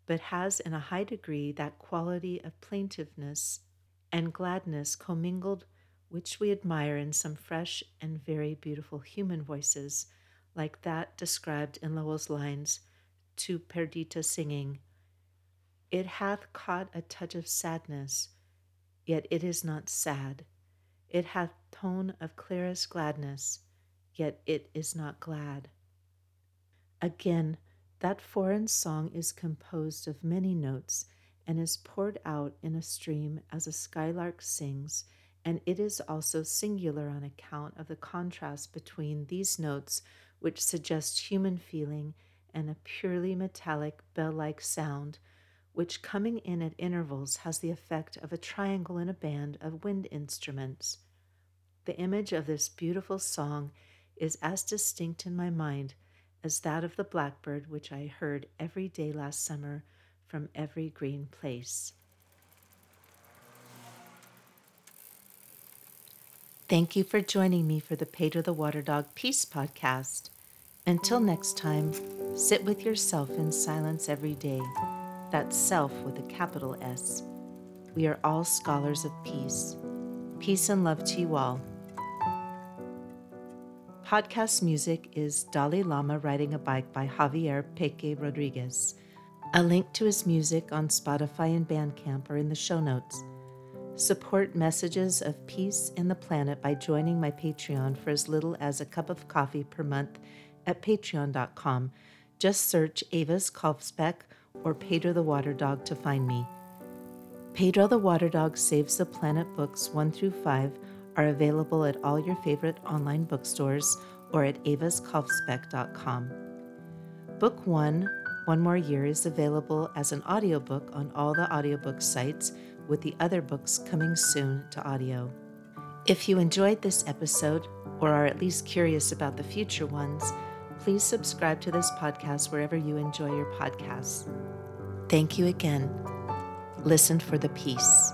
but 0.06 0.19
has 0.19 0.60
in 0.60 0.74
a 0.74 0.80
high 0.80 1.04
degree 1.04 1.52
that 1.54 1.80
quality 1.80 2.39
of 2.43 2.62
plaintiveness 2.62 3.62
and 4.12 4.32
gladness 4.32 4.95
commingled 4.95 5.65
which 6.10 6.39
we 6.39 6.52
admire 6.52 6.95
in 6.95 7.12
some 7.12 7.36
fresh 7.36 7.84
and 8.00 8.24
very 8.24 8.54
beautiful 8.56 9.00
human 9.00 9.41
voices, 9.41 10.06
like 10.56 10.82
that 10.84 11.18
described 11.18 11.78
in 11.82 11.96
Lowell's 11.96 12.30
lines 12.30 12.80
to 13.38 13.60
Perdita 13.60 14.24
singing, 14.24 14.80
It 15.91 16.06
hath 16.06 16.52
caught 16.54 16.89
a 16.94 17.02
touch 17.02 17.36
of 17.36 17.48
sadness, 17.48 18.30
yet 19.06 19.28
it 19.30 19.44
is 19.44 19.63
not 19.63 19.89
sad. 19.89 20.46
It 21.10 21.26
hath 21.26 21.52
tone 21.72 22.13
of 22.20 22.36
clearest 22.36 22.89
gladness, 22.89 23.60
yet 24.13 24.41
it 24.46 24.70
is 24.74 24.96
not 24.96 25.20
glad. 25.20 25.70
Again, 27.02 27.58
that 28.00 28.22
foreign 28.22 28.68
song 28.68 29.12
is 29.13 29.32
composed 29.32 30.08
of 30.08 30.24
many 30.24 30.56
notes 30.56 31.06
and 31.48 31.60
is 31.60 31.78
poured 31.78 32.20
out 32.26 32.56
in 32.63 32.76
a 32.76 32.82
stream 32.82 33.41
as 33.52 33.68
a 33.68 33.72
skylark 33.72 34.41
sings, 34.41 35.06
and 35.44 35.62
it 35.65 35.80
is 35.80 36.02
also 36.02 36.41
singular 36.44 37.08
on 37.08 37.24
account 37.24 37.76
of 37.78 37.88
the 37.88 37.96
contrast 37.96 38.74
between 38.74 39.26
these 39.28 39.60
notes, 39.60 40.02
which 40.46 40.62
suggests 40.62 41.32
human 41.32 41.58
feeling, 41.58 42.14
and 42.54 42.70
a 42.70 42.76
purely 42.84 43.34
metallic 43.34 43.98
bell 44.14 44.32
like 44.32 44.62
sound, 44.62 45.18
which 45.74 46.04
coming 46.04 46.38
in 46.38 46.62
at 46.62 46.76
intervals 46.78 47.38
has 47.38 47.58
the 47.58 47.72
effect 47.72 48.16
of 48.18 48.32
a 48.32 48.38
triangle 48.38 49.00
in 49.00 49.10
a 49.10 49.14
band 49.14 49.58
of 49.60 49.84
wind 49.84 50.08
instruments. 50.12 51.00
The 51.86 51.98
image 51.98 52.32
of 52.32 52.46
this 52.46 52.70
beautiful 52.70 53.18
song 53.18 53.72
is 54.18 54.38
as 54.40 54.62
distinct 54.62 55.26
in 55.26 55.36
my 55.36 55.50
mind 55.50 55.96
as 56.44 56.60
that 56.60 56.84
of 56.84 56.96
the 56.96 57.04
blackbird 57.04 57.68
which 57.72 57.92
I 57.92 58.06
heard 58.06 58.46
every 58.60 58.88
day 58.88 59.12
last 59.12 59.44
summer 59.44 59.84
from 60.28 60.50
every 60.54 60.92
green 60.92 61.28
place. 61.32 61.94
Thank 66.70 66.96
you 66.96 67.04
for 67.04 67.22
joining 67.22 67.66
me 67.66 67.80
for 67.80 67.96
the 67.96 68.06
Pedro 68.06 68.44
the 68.44 68.54
Water 68.54 68.84
Dog 68.84 69.08
Peace 69.16 69.44
podcast. 69.44 70.30
Until 70.88 71.19
next 71.19 71.58
time, 71.58 71.91
sit 72.38 72.63
with 72.63 72.86
yourself 72.86 73.32
in 73.32 73.52
silence 73.52 74.08
every 74.08 74.36
day. 74.36 74.62
That's 75.32 75.58
self 75.58 75.91
with 76.04 76.19
a 76.19 76.28
capital 76.32 76.78
S. 76.80 77.24
We 77.95 78.06
are 78.06 78.19
all 78.24 78.43
scholars 78.43 79.04
of 79.04 79.12
peace. 79.24 79.78
Peace 80.39 80.69
and 80.69 80.84
love 80.84 81.04
to 81.06 81.19
you 81.19 81.36
all. 81.38 81.60
Podcast 84.06 84.62
music 84.62 85.10
is 85.13 85.45
Dalai 85.45 85.82
Lama 85.82 86.19
Riding 86.19 86.54
a 86.54 86.60
Bike 86.60 86.93
by 86.93 87.08
Javier 87.08 87.65
Peque 87.76 88.15
Rodriguez. 88.19 88.93
A 89.56 89.63
link 89.63 89.91
to 89.93 90.06
his 90.06 90.28
music 90.28 90.71
on 90.71 90.89
Spotify 90.89 91.56
and 91.56 91.67
Bandcamp 91.67 92.30
are 92.30 92.38
in 92.38 92.50
the 92.50 92.54
show 92.54 92.80
notes. 92.80 93.24
Support 93.95 94.56
messages 94.56 95.24
of 95.24 95.48
peace 95.48 95.91
in 95.98 96.10
the 96.10 96.13
planet 96.13 96.62
by 96.62 96.76
joining 96.76 97.19
my 97.19 97.32
Patreon 97.32 97.98
for 97.98 98.12
as 98.12 98.28
little 98.28 98.56
as 98.60 98.82
a 98.82 98.86
cup 98.86 99.10
of 99.10 99.28
coffee 99.28 99.63
per 99.63 99.82
month 99.82 100.19
at 100.67 100.82
patreon.com. 100.82 101.91
Just 102.39 102.69
search 102.69 103.04
Avis 103.12 103.49
Kalfsbeck 103.49 104.15
or 104.63 104.73
Pedro 104.73 105.13
the 105.13 105.23
Water 105.23 105.54
Dog 105.54 105.86
to 105.86 105.95
find 105.95 106.28
me. 106.28 106.45
Pedro 107.54 107.88
the 107.88 107.97
Water 107.97 108.30
Dog 108.30 108.58
Saves 108.58 108.97
the 108.97 109.06
Planet 109.06 109.47
books 109.56 109.89
1 109.89 110.12
through 110.12 110.32
5 110.32 110.71
are 111.15 111.28
available 111.28 111.86
at 111.86 111.97
all 112.04 112.19
your 112.19 112.36
favorite 112.38 112.78
online 112.86 113.23
bookstores 113.23 113.97
or 114.34 114.43
at 114.43 114.62
aviskalfsbeck.com. 114.65 116.32
Book 117.39 117.65
1, 117.65 118.10
One 118.45 118.60
More 118.60 118.78
Year, 118.78 119.06
is 119.06 119.25
available 119.25 119.89
as 119.95 120.12
an 120.12 120.21
audiobook 120.23 120.89
on 120.93 121.12
all 121.15 121.34
the 121.34 121.54
audiobook 121.54 122.01
sites, 122.01 122.51
with 122.88 123.01
the 123.01 123.15
other 123.19 123.41
books 123.41 123.80
coming 123.89 124.15
soon 124.15 124.63
to 124.71 124.84
audio. 124.84 125.32
If 126.06 126.30
you 126.30 126.38
enjoyed 126.38 126.82
this 126.82 127.04
episode, 127.08 127.65
or 127.99 128.10
are 128.10 128.25
at 128.25 128.39
least 128.39 128.65
curious 128.65 129.12
about 129.12 129.38
the 129.38 129.43
future 129.43 129.86
ones, 129.86 130.23
please 130.86 131.02
subscribe 131.02 131.60
to 131.60 131.71
this 131.71 131.89
podcast 131.93 132.52
wherever 132.52 132.78
you 132.78 132.95
enjoy 132.98 133.26
your 133.26 133.52
podcasts. 133.54 134.30
Thank 135.10 135.36
you 135.36 135.48
again. 135.48 135.89
Listen 136.84 137.19
for 137.19 137.39
the 137.39 137.50
peace. 137.50 138.13